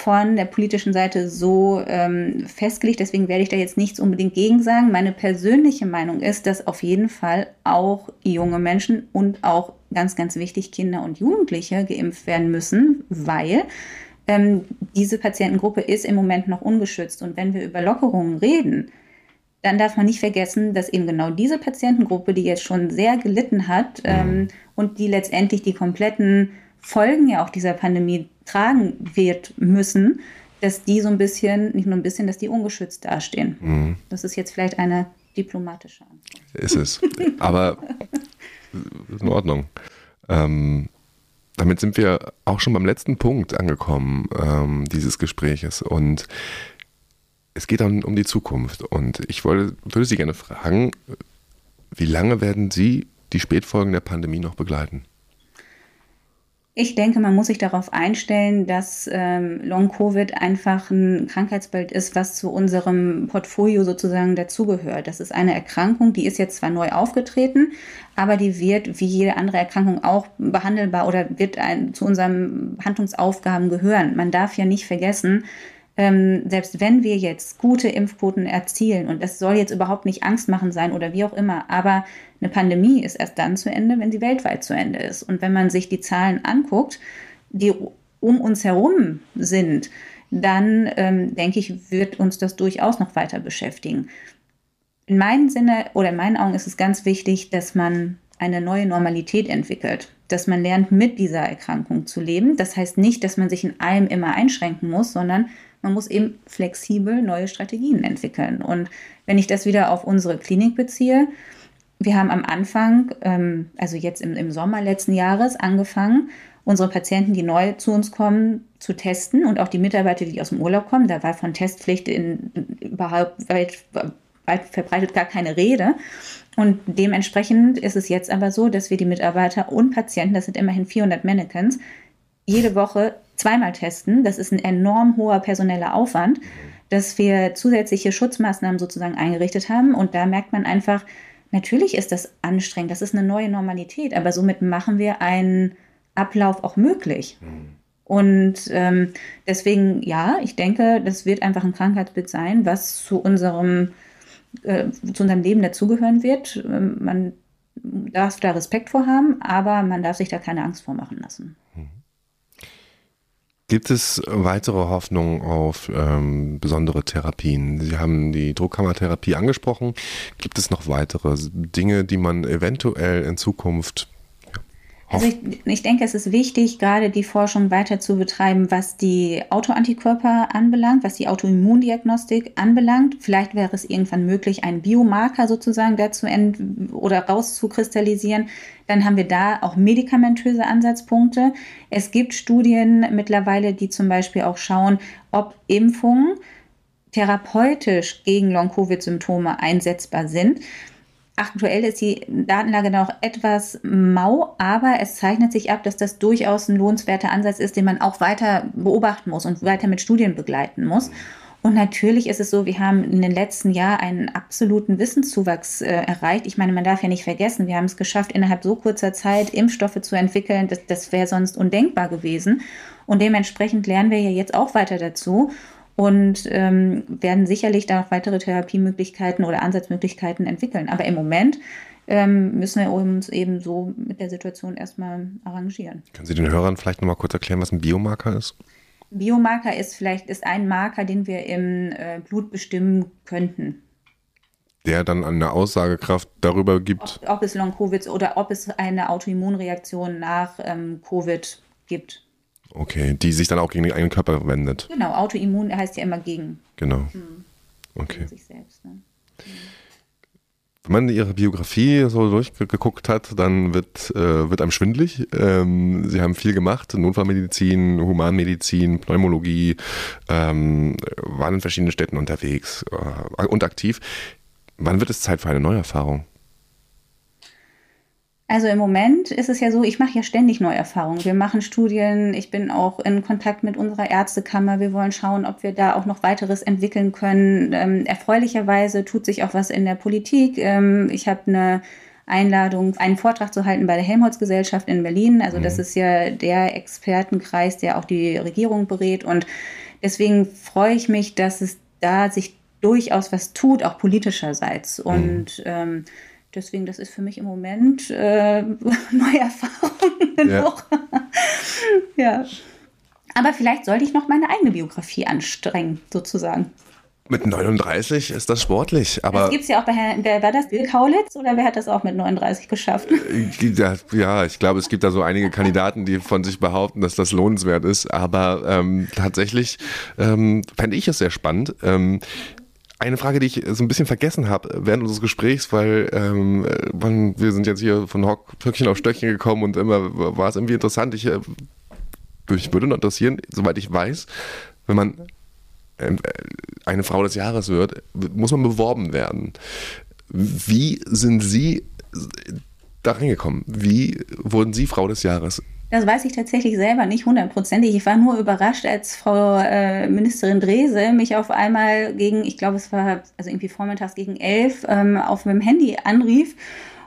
[0.02, 3.00] von der politischen Seite so ähm, festgelegt.
[3.00, 4.90] Deswegen werde ich da jetzt nichts unbedingt gegen sagen.
[4.90, 10.36] Meine persönliche Meinung ist, dass auf jeden Fall auch junge Menschen und auch ganz, ganz
[10.36, 13.64] wichtig Kinder und Jugendliche geimpft werden müssen, weil
[14.26, 14.64] ähm,
[14.96, 17.22] diese Patientengruppe ist im Moment noch ungeschützt.
[17.22, 18.90] Und wenn wir über Lockerungen reden,
[19.60, 23.68] dann darf man nicht vergessen, dass eben genau diese Patientengruppe, die jetzt schon sehr gelitten
[23.68, 24.48] hat ähm, mhm.
[24.76, 30.20] und die letztendlich die kompletten Folgen ja auch dieser Pandemie tragen wird müssen,
[30.60, 33.56] dass die so ein bisschen, nicht nur ein bisschen, dass die ungeschützt dastehen.
[33.60, 33.96] Mhm.
[34.08, 35.06] Das ist jetzt vielleicht eine
[35.36, 36.54] diplomatische Antwort.
[36.54, 37.00] Ist es.
[37.38, 37.78] Aber
[39.20, 39.66] in Ordnung.
[40.28, 40.88] Ähm,
[41.56, 45.82] damit sind wir auch schon beim letzten Punkt angekommen ähm, dieses Gespräches.
[45.82, 46.26] Und
[47.54, 48.82] es geht dann um die Zukunft.
[48.82, 50.92] Und ich wollte, würde Sie gerne fragen,
[51.94, 55.04] wie lange werden Sie die Spätfolgen der Pandemie noch begleiten?
[56.74, 62.36] Ich denke, man muss sich darauf einstellen, dass ähm, Long-Covid einfach ein Krankheitsbild ist, was
[62.36, 65.08] zu unserem Portfolio sozusagen dazugehört.
[65.08, 67.72] Das ist eine Erkrankung, die ist jetzt zwar neu aufgetreten,
[68.14, 73.68] aber die wird wie jede andere Erkrankung auch behandelbar oder wird ein, zu unseren Handlungsaufgaben
[73.68, 74.14] gehören.
[74.14, 75.46] Man darf ja nicht vergessen,
[75.96, 80.48] ähm, selbst wenn wir jetzt gute Impfquoten erzielen, und das soll jetzt überhaupt nicht Angst
[80.48, 82.04] machen sein oder wie auch immer, aber
[82.40, 85.22] eine Pandemie ist erst dann zu Ende, wenn sie weltweit zu Ende ist.
[85.22, 86.98] Und wenn man sich die Zahlen anguckt,
[87.50, 87.72] die
[88.20, 89.90] um uns herum sind,
[90.30, 94.08] dann ähm, denke ich, wird uns das durchaus noch weiter beschäftigen.
[95.06, 98.86] In meinem Sinne oder in meinen Augen ist es ganz wichtig, dass man eine neue
[98.86, 102.56] Normalität entwickelt, dass man lernt, mit dieser Erkrankung zu leben.
[102.56, 105.50] Das heißt nicht, dass man sich in allem immer einschränken muss, sondern
[105.82, 108.62] man muss eben flexibel neue Strategien entwickeln.
[108.62, 108.88] Und
[109.26, 111.28] wenn ich das wieder auf unsere Klinik beziehe,
[112.00, 116.30] wir haben am Anfang, ähm, also jetzt im, im Sommer letzten Jahres, angefangen,
[116.64, 120.48] unsere Patienten, die neu zu uns kommen, zu testen und auch die Mitarbeiter, die aus
[120.48, 121.08] dem Urlaub kommen.
[121.08, 123.78] Da war von Testpflicht in, überhaupt weit,
[124.46, 125.94] weit verbreitet gar keine Rede.
[126.56, 130.56] Und dementsprechend ist es jetzt aber so, dass wir die Mitarbeiter und Patienten, das sind
[130.56, 131.78] immerhin 400 Mannequins,
[132.46, 134.24] jede Woche zweimal testen.
[134.24, 136.40] Das ist ein enorm hoher personeller Aufwand,
[136.88, 139.94] dass wir zusätzliche Schutzmaßnahmen sozusagen eingerichtet haben.
[139.94, 141.04] Und da merkt man einfach,
[141.50, 145.76] natürlich ist das anstrengend, das ist eine neue Normalität, aber somit machen wir einen
[146.14, 147.38] Ablauf auch möglich.
[148.04, 149.12] Und ähm,
[149.46, 153.92] deswegen, ja, ich denke, das wird einfach ein Krankheitsbild sein, was zu unserem,
[154.62, 156.64] äh, zu unserem Leben dazugehören wird.
[156.68, 157.32] Ähm, man
[157.76, 161.56] darf da Respekt vor haben, aber man darf sich da keine Angst vormachen lassen.
[163.70, 167.78] Gibt es weitere Hoffnungen auf ähm, besondere Therapien?
[167.80, 169.94] Sie haben die Druckkammertherapie angesprochen.
[170.38, 174.08] Gibt es noch weitere Dinge, die man eventuell in Zukunft
[175.12, 179.42] also ich, ich, denke, es ist wichtig, gerade die Forschung weiter zu betreiben, was die
[179.50, 183.16] Autoantikörper anbelangt, was die Autoimmundiagnostik anbelangt.
[183.18, 188.50] Vielleicht wäre es irgendwann möglich, einen Biomarker sozusagen dazu end oder rauszukristallisieren.
[188.86, 191.54] Dann haben wir da auch medikamentöse Ansatzpunkte.
[191.90, 195.00] Es gibt Studien mittlerweile, die zum Beispiel auch schauen,
[195.32, 196.36] ob Impfungen
[197.10, 200.60] therapeutisch gegen Long-Covid-Symptome einsetzbar sind.
[201.40, 206.68] Aktuell ist die Datenlage noch etwas mau, aber es zeichnet sich ab, dass das durchaus
[206.68, 210.84] ein lohnenswerter Ansatz ist, den man auch weiter beobachten muss und weiter mit Studien begleiten
[210.84, 211.10] muss.
[211.62, 215.86] Und natürlich ist es so, wir haben in den letzten Jahren einen absoluten Wissenszuwachs äh,
[215.90, 216.46] erreicht.
[216.46, 219.48] Ich meine, man darf ja nicht vergessen, wir haben es geschafft, innerhalb so kurzer Zeit
[219.48, 220.68] Impfstoffe zu entwickeln.
[220.68, 222.60] Das, das wäre sonst undenkbar gewesen.
[223.06, 225.52] Und dementsprechend lernen wir ja jetzt auch weiter dazu
[225.96, 230.88] und ähm, werden sicherlich da noch weitere Therapiemöglichkeiten oder Ansatzmöglichkeiten entwickeln.
[230.88, 231.58] Aber im Moment
[232.06, 236.02] ähm, müssen wir uns eben so mit der Situation erstmal arrangieren.
[236.12, 238.56] Können Sie den Hörern vielleicht nochmal kurz erklären, was ein Biomarker ist?
[239.10, 243.82] Biomarker ist vielleicht ist ein Marker, den wir im äh, Blut bestimmen könnten.
[244.86, 247.20] Der dann eine Aussagekraft darüber gibt.
[247.22, 252.24] Ob, ob es Long-Covid oder ob es eine Autoimmunreaktion nach ähm, Covid gibt.
[252.72, 254.88] Okay, die sich dann auch gegen den eigenen Körper wendet.
[254.90, 256.60] Genau, Autoimmun heißt ja immer gegen.
[256.76, 257.06] Genau.
[257.12, 257.44] Hm.
[257.94, 258.18] Okay.
[258.18, 258.84] Gegen sich selbst.
[258.84, 258.92] Ne?
[259.42, 259.52] Hm.
[260.84, 265.28] Wenn man ihre Biografie so durchgeguckt hat, dann wird, äh, wird einem schwindlig.
[265.38, 269.76] Ähm, sie haben viel gemacht, Notfallmedizin, Humanmedizin, Pneumologie,
[270.28, 274.00] ähm, waren in verschiedenen Städten unterwegs äh, und aktiv.
[274.78, 276.24] Wann wird es Zeit für eine Neuerfahrung?
[278.50, 281.24] Also im Moment ist es ja so, ich mache ja ständig Neuerfahrungen.
[281.24, 284.80] Wir machen Studien, ich bin auch in Kontakt mit unserer Ärztekammer.
[284.80, 287.72] Wir wollen schauen, ob wir da auch noch weiteres entwickeln können.
[287.72, 290.58] Ähm, erfreulicherweise tut sich auch was in der Politik.
[290.58, 291.82] Ähm, ich habe eine
[292.26, 295.42] Einladung, einen Vortrag zu halten bei der Helmholtz-Gesellschaft in Berlin.
[295.42, 295.82] Also das mhm.
[295.82, 299.22] ist ja der Expertenkreis, der auch die Regierung berät.
[299.22, 299.46] Und
[300.02, 304.98] deswegen freue ich mich, dass es da sich durchaus was tut, auch politischerseits.
[304.98, 305.64] Und mhm.
[305.66, 306.04] ähm,
[306.54, 308.62] deswegen, das ist für mich im Moment äh,
[309.10, 310.00] neue Erfahrungen
[310.48, 310.74] ja.
[312.16, 312.44] ja.
[313.34, 316.72] Aber vielleicht sollte ich noch meine eigene Biografie anstrengen, sozusagen.
[317.28, 319.42] Mit 39 ist das sportlich, aber.
[319.42, 320.68] Das gibt es ja auch bei Herrn, wer war das?
[320.68, 323.06] Bill Kaulitz oder wer hat das auch mit 39 geschafft?
[323.08, 323.76] Äh,
[324.12, 327.30] ja, ich glaube, es gibt da so einige Kandidaten, die von sich behaupten, dass das
[327.30, 329.78] lohnenswert ist, aber ähm, tatsächlich
[330.18, 331.76] ähm, fände ich es sehr spannend.
[331.84, 332.18] Ähm,
[333.00, 337.38] eine Frage, die ich so ein bisschen vergessen habe während unseres Gesprächs, weil ähm, man,
[337.38, 338.24] wir sind jetzt hier von
[338.62, 341.14] Höckchen auf Stöckchen gekommen und immer war es irgendwie interessant.
[341.14, 341.40] Ich, äh,
[342.46, 344.26] würde noch interessieren, soweit ich weiß,
[344.86, 345.14] wenn man
[345.96, 346.14] äh,
[346.84, 349.54] eine Frau des Jahres wird, muss man beworben werden.
[350.28, 351.84] Wie sind Sie
[353.02, 353.64] da reingekommen?
[353.66, 355.62] Wie wurden Sie Frau des Jahres?
[355.90, 357.96] Das weiß ich tatsächlich selber nicht hundertprozentig.
[357.96, 362.76] Ich war nur überrascht, als Frau äh, Ministerin Drese mich auf einmal gegen, ich glaube,
[362.76, 366.54] es war also irgendwie vormittags gegen elf, ähm, auf meinem Handy anrief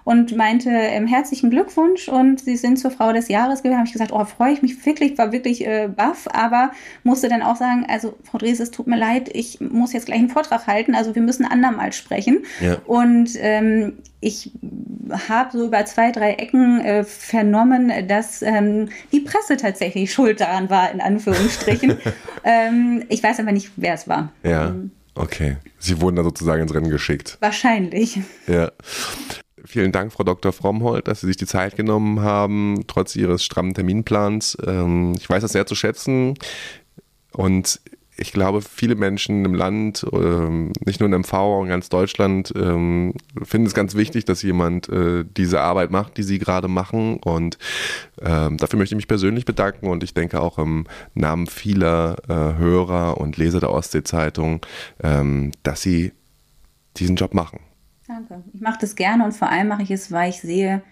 [0.03, 3.77] und meinte ähm, herzlichen Glückwunsch und Sie sind zur Frau des Jahres gewesen.
[3.77, 6.71] Habe ich gesagt, oh, freue ich mich wirklich, war wirklich äh, baff, aber
[7.03, 10.19] musste dann auch sagen, also Frau Drees, es tut mir leid, ich muss jetzt gleich
[10.19, 12.43] einen Vortrag halten, also wir müssen andermal sprechen.
[12.61, 12.77] Ja.
[12.85, 14.51] Und ähm, ich
[15.27, 20.69] habe so über zwei, drei Ecken äh, vernommen, dass ähm, die Presse tatsächlich schuld daran
[20.69, 21.97] war, in Anführungsstrichen.
[22.43, 24.31] ähm, ich weiß aber nicht, wer es war.
[24.43, 24.73] Ja.
[25.15, 25.57] Okay.
[25.77, 27.37] Sie wurden da sozusagen ins Rennen geschickt.
[27.39, 28.19] Wahrscheinlich.
[28.47, 28.71] Ja.
[29.65, 30.51] Vielen Dank, Frau Dr.
[30.51, 34.57] Frommholt, dass Sie sich die Zeit genommen haben, trotz Ihres strammen Terminplans.
[34.65, 36.33] Ähm, ich weiß das sehr zu schätzen
[37.31, 37.79] und
[38.15, 42.53] ich glaube, viele Menschen im Land, ähm, nicht nur in MV, auch in ganz Deutschland,
[42.55, 47.17] ähm, finden es ganz wichtig, dass jemand äh, diese Arbeit macht, die Sie gerade machen.
[47.17, 47.57] Und
[48.17, 53.17] dafür möchte ich mich persönlich bedanken und ich denke auch im Namen vieler äh, Hörer
[53.17, 54.61] und Leser der Ostsee-Zeitung,
[55.63, 56.13] dass Sie
[56.95, 57.59] diesen Job machen.
[58.13, 58.43] Danke.
[58.53, 60.83] Ich mache das gerne und vor allem mache ich es, weil ich sehe,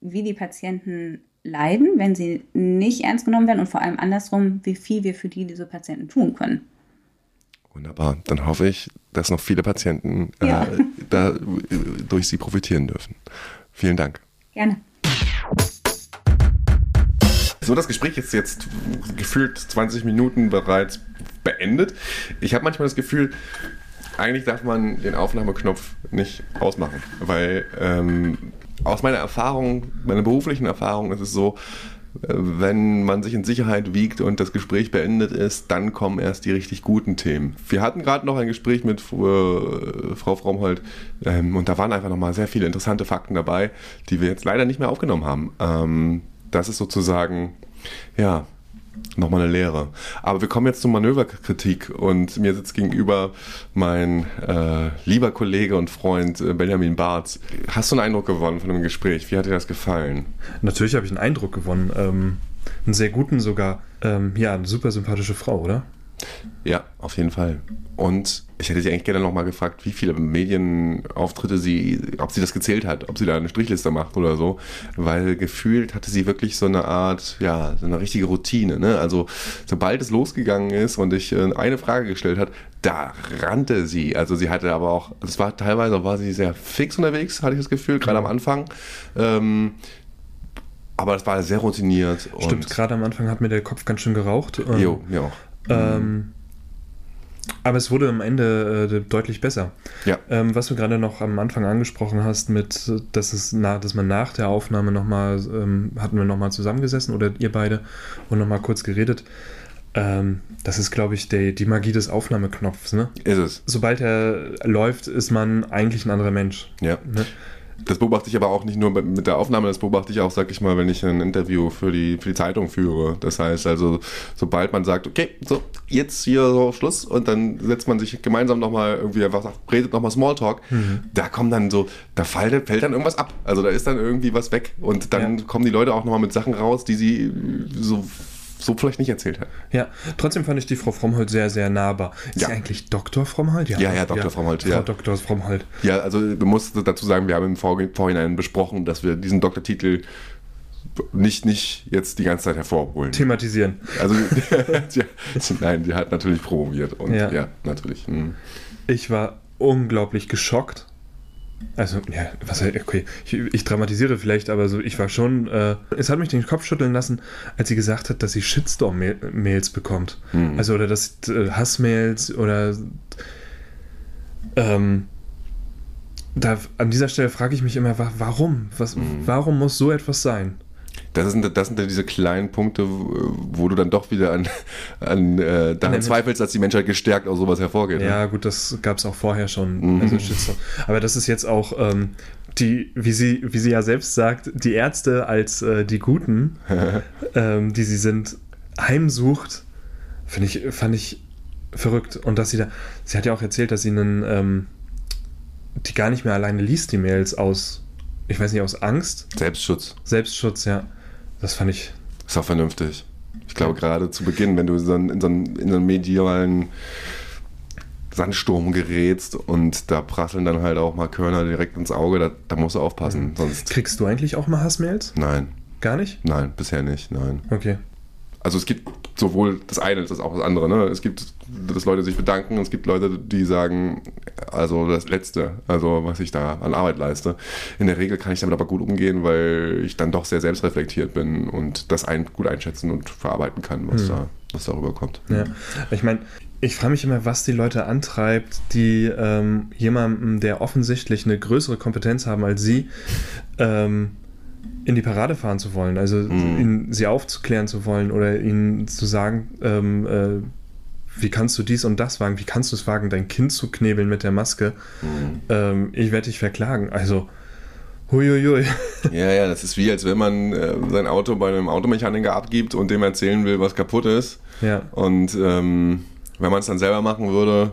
[0.00, 4.74] wie die Patienten leiden, wenn sie nicht ernst genommen werden und vor allem andersrum, wie
[4.74, 6.62] viel wir für die, diese Patienten tun können.
[7.74, 8.16] Wunderbar.
[8.24, 10.66] Dann hoffe ich, dass noch viele Patienten äh, ja.
[11.10, 11.34] da,
[12.08, 13.16] durch Sie profitieren dürfen.
[13.70, 14.20] Vielen Dank.
[14.52, 14.80] Gerne.
[17.60, 18.66] So, das Gespräch ist jetzt
[19.18, 21.00] gefühlt 20 Minuten bereits
[21.44, 21.94] beendet.
[22.40, 23.30] Ich habe manchmal das Gefühl,
[24.18, 28.38] eigentlich darf man den Aufnahmeknopf nicht ausmachen, weil ähm,
[28.84, 31.56] aus meiner Erfahrung, meiner beruflichen Erfahrung ist es so,
[32.22, 36.44] äh, wenn man sich in Sicherheit wiegt und das Gespräch beendet ist, dann kommen erst
[36.44, 37.56] die richtig guten Themen.
[37.68, 40.82] Wir hatten gerade noch ein Gespräch mit äh, Frau Fromhold
[41.24, 43.70] ähm, und da waren einfach nochmal sehr viele interessante Fakten dabei,
[44.10, 45.52] die wir jetzt leider nicht mehr aufgenommen haben.
[45.58, 47.54] Ähm, das ist sozusagen,
[48.16, 48.46] ja,
[49.16, 49.88] nochmal eine Lehre.
[50.22, 53.30] Aber wir kommen jetzt zur Manöverkritik und mir sitzt gegenüber
[53.74, 57.40] mein äh, lieber Kollege und Freund äh, Benjamin Barth.
[57.68, 59.30] Hast du einen Eindruck gewonnen von dem Gespräch?
[59.30, 60.26] Wie hat dir das gefallen?
[60.62, 61.90] Natürlich habe ich einen Eindruck gewonnen.
[61.96, 62.38] Ähm,
[62.86, 63.82] einen sehr guten sogar.
[64.02, 65.84] Ähm, ja, eine super sympathische Frau, oder?
[66.64, 67.60] Ja, auf jeden Fall.
[67.96, 72.52] Und ich hätte sie eigentlich gerne nochmal gefragt, wie viele Medienauftritte sie, ob sie das
[72.52, 74.58] gezählt hat, ob sie da eine Strichliste macht oder so,
[74.96, 78.78] weil gefühlt hatte sie wirklich so eine Art, ja, so eine richtige Routine.
[78.78, 78.98] Ne?
[78.98, 79.26] Also
[79.66, 82.50] sobald es losgegangen ist und ich äh, eine Frage gestellt hat,
[82.82, 84.16] da rannte sie.
[84.16, 87.60] Also sie hatte aber auch, es war teilweise war sie sehr fix unterwegs, hatte ich
[87.60, 88.66] das Gefühl, gerade am Anfang.
[89.16, 89.74] Ähm,
[90.96, 92.28] aber es war sehr routiniert.
[92.38, 94.60] Stimmt, gerade am Anfang hat mir der Kopf ganz schön geraucht.
[94.60, 95.32] Ähm, jo, mir auch.
[95.68, 96.32] Ähm,
[97.64, 99.72] Aber es wurde am Ende äh, deutlich besser.
[100.04, 100.18] Ja.
[100.30, 104.06] Ähm, was du gerade noch am Anfang angesprochen hast, mit, dass, es na, dass man
[104.06, 107.80] nach der Aufnahme nochmal, ähm, hatten wir nochmal zusammengesessen oder ihr beide
[108.30, 109.24] und nochmal kurz geredet.
[109.94, 112.94] Ähm, das ist, glaube ich, die, die Magie des Aufnahmeknopfs.
[112.94, 113.10] Ne?
[113.24, 113.62] Ist es.
[113.66, 116.72] Sobald er läuft, ist man eigentlich ein anderer Mensch.
[116.80, 116.98] Ja.
[117.04, 117.26] Ne?
[117.86, 120.50] Das beobachte ich aber auch nicht nur mit der Aufnahme, das beobachte ich auch, sag
[120.50, 123.16] ich mal, wenn ich ein Interview für die, für die Zeitung führe.
[123.20, 124.00] Das heißt also,
[124.36, 128.58] sobald man sagt, okay, so, jetzt hier so Schluss und dann setzt man sich gemeinsam
[128.58, 131.00] nochmal irgendwie einfach, redet nochmal Smalltalk, Mhm.
[131.14, 133.32] da kommen dann so, da fällt, fällt dann irgendwas ab.
[133.44, 135.44] Also da ist dann irgendwie was weg und dann Ja.
[135.44, 137.32] kommen die Leute auch nochmal mit Sachen raus, die sie
[137.80, 138.04] so,
[138.64, 139.50] so vielleicht nicht erzählt haben.
[139.72, 142.12] Ja, trotzdem fand ich die Frau Frommholt sehr, sehr nahbar.
[142.34, 142.48] Ist Ja.
[142.48, 143.26] sie eigentlich Dr.
[143.26, 143.68] Frommholt?
[143.68, 144.30] Ja, ja, Dr.
[144.30, 144.82] Frommholt, Frau ja.
[144.82, 145.16] Dr.
[145.16, 145.64] Frommholt.
[145.82, 149.40] Ja, also du musst dazu sagen, wir haben im Vor- Vorhinein besprochen, dass wir diesen
[149.40, 150.02] Doktortitel
[151.12, 153.12] nicht, nicht jetzt die ganze Zeit hervorholen.
[153.12, 153.80] Thematisieren.
[154.00, 154.14] Also,
[154.94, 155.02] die,
[155.60, 157.48] nein, die hat natürlich promoviert und ja, Ja.
[157.64, 158.06] natürlich.
[158.06, 158.34] hm.
[158.86, 160.86] Ich war unglaublich geschockt.
[161.76, 166.10] Also, ja, was, okay, ich, ich dramatisiere vielleicht, aber so, ich war schon, äh, es
[166.10, 167.20] hat mich den Kopf schütteln lassen,
[167.56, 170.20] als sie gesagt hat, dass sie Shitstorm-Mails bekommt.
[170.32, 170.58] Mhm.
[170.58, 172.76] Also, oder dass äh, Hassmails oder,
[174.56, 175.06] ähm,
[176.34, 178.68] da, an dieser Stelle frage ich mich immer, wa- warum?
[178.78, 179.26] Was, Mhm.
[179.26, 180.56] Warum muss so etwas sein?
[181.14, 184.48] Das sind, das sind dann diese kleinen Punkte, wo du dann doch wieder an,
[185.00, 187.98] an äh, daran den- zweifelst, dass die Menschheit gestärkt aus sowas hervorgeht.
[187.98, 188.06] ne?
[188.06, 189.80] Ja, gut, das gab es auch vorher schon.
[189.96, 190.02] Mhm.
[190.12, 190.56] Also.
[190.86, 192.10] Aber das ist jetzt auch ähm,
[192.58, 196.56] die, wie sie, wie sie ja selbst sagt, die Ärzte als äh, die Guten,
[197.34, 198.36] ähm, die sie sind,
[198.80, 199.64] heimsucht,
[200.26, 201.22] finde ich, fand ich
[201.74, 202.16] verrückt.
[202.16, 202.68] Und dass sie da,
[203.04, 204.66] sie hat ja auch erzählt, dass sie einen, ähm,
[205.86, 207.84] die gar nicht mehr alleine liest, die Mails aus,
[208.28, 210.86] ich weiß nicht, aus Angst, Selbstschutz Selbstschutz, ja.
[211.42, 211.92] Das fand ich,
[212.26, 213.04] ist auch vernünftig.
[213.48, 215.86] Ich glaube, gerade zu Beginn, wenn du so in, in, so einen, in so einen
[215.86, 216.68] medialen
[218.14, 222.56] Sandsturm gerätst und da prasseln dann halt auch mal Körner direkt ins Auge, da, da
[222.56, 223.30] musst du aufpassen.
[223.30, 223.36] Mhm.
[223.36, 223.70] Sonst.
[223.70, 225.14] kriegst du eigentlich auch mal Hassmails?
[225.16, 225.48] Nein,
[225.80, 226.24] Gar nicht?
[226.24, 227.42] nein, bisher nicht, nein.
[227.50, 227.78] Okay.
[228.40, 228.88] Also es gibt
[229.18, 230.68] sowohl das eine als auch das andere.
[230.68, 230.84] Ne?
[230.84, 231.34] Es gibt,
[231.68, 234.02] dass Leute sich bedanken, es gibt Leute, die sagen,
[234.52, 237.36] also das Letzte, also was ich da an Arbeit leiste.
[237.78, 241.14] In der Regel kann ich damit aber gut umgehen, weil ich dann doch sehr selbstreflektiert
[241.14, 244.08] bin und das ein, gut einschätzen und verarbeiten kann, was, Hm.
[244.08, 245.20] da, was darüber kommt.
[245.28, 245.44] Ja,
[245.90, 246.20] ich meine,
[246.60, 251.76] ich frage mich immer, was die Leute antreibt, die ähm, jemandem, der offensichtlich eine größere
[251.76, 252.88] Kompetenz haben als sie,
[253.58, 254.12] ähm,
[254.84, 255.96] in die Parade fahren zu wollen.
[255.98, 256.58] Also Mhm.
[256.58, 260.42] ihn, sie aufzuklären zu wollen oder ihnen zu sagen, ähm, äh,
[261.16, 263.70] wie kannst du dies und das wagen, wie kannst du es wagen, dein Kind zu
[263.70, 264.72] knebeln mit der Maske.
[265.02, 265.40] Mhm.
[265.48, 266.90] Ähm, ich werde dich verklagen.
[266.90, 267.28] Also,
[268.10, 268.64] huiuiui.
[269.12, 272.74] Ja, ja, das ist wie, als wenn man äh, sein Auto bei einem Automechaniker abgibt
[272.74, 274.40] und dem erzählen will, was kaputt ist.
[274.60, 276.04] Ja, Und ähm,
[276.38, 277.72] wenn man es dann selber machen würde,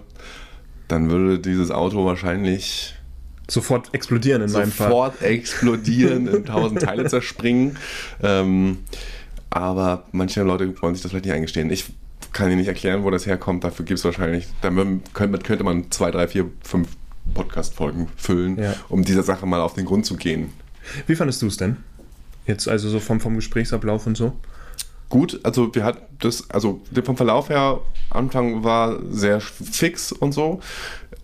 [0.88, 2.96] dann würde dieses Auto wahrscheinlich
[3.48, 4.90] sofort explodieren in meinem Fall.
[4.90, 7.78] sofort explodieren, in tausend Teile zerspringen.
[8.22, 8.80] Ähm,
[9.50, 11.72] aber manche Leute wollen sich das vielleicht nicht eingestehen.
[11.72, 11.86] Ich
[12.34, 13.64] kann dir nicht erklären, wo das herkommt.
[13.64, 16.90] Dafür gibt es wahrscheinlich, damit könnte, könnte man zwei, drei, vier, fünf
[17.34, 18.74] Podcast-Folgen füllen, Ja.
[18.90, 20.52] um dieser Sache mal auf den Grund zu gehen.
[21.08, 21.78] Wie fandest du es denn?
[22.46, 24.34] Jetzt also so vom, vom Gesprächsablauf und so?
[25.10, 27.80] Gut, also wir hatten das, also vom Verlauf her,
[28.12, 30.60] Anfang war sehr fix und so.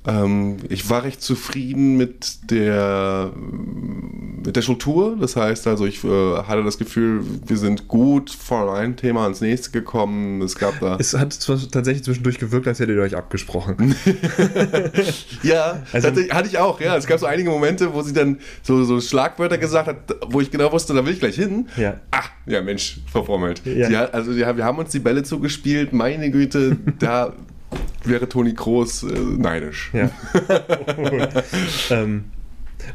[0.07, 5.17] Ähm, ich war recht zufrieden mit der, mit der Struktur.
[5.19, 6.07] Das heißt also, ich äh,
[6.43, 10.41] hatte das Gefühl, wir sind gut von einem Thema ans nächste gekommen.
[10.43, 10.97] Es gab da.
[10.99, 13.95] Es hat zwar tatsächlich zwischendurch gewirkt, als hättet ihr euch abgesprochen.
[15.43, 16.95] Ja, Also- hatte ich auch, ja.
[16.97, 20.51] Es gab so einige Momente, wo sie dann so, so Schlagwörter gesagt hat, wo ich
[20.51, 21.67] genau wusste, da will ich gleich hin.
[21.77, 21.99] Ja.
[22.11, 23.61] Ach, ja, Mensch, verformelt.
[23.65, 23.89] Ja.
[23.89, 27.33] Hat, also ja, wir haben uns die Bälle zugespielt, meine Güte, da
[28.03, 29.91] wäre Toni Kroos äh, neidisch.
[29.93, 30.09] Ja.
[31.89, 32.25] ähm,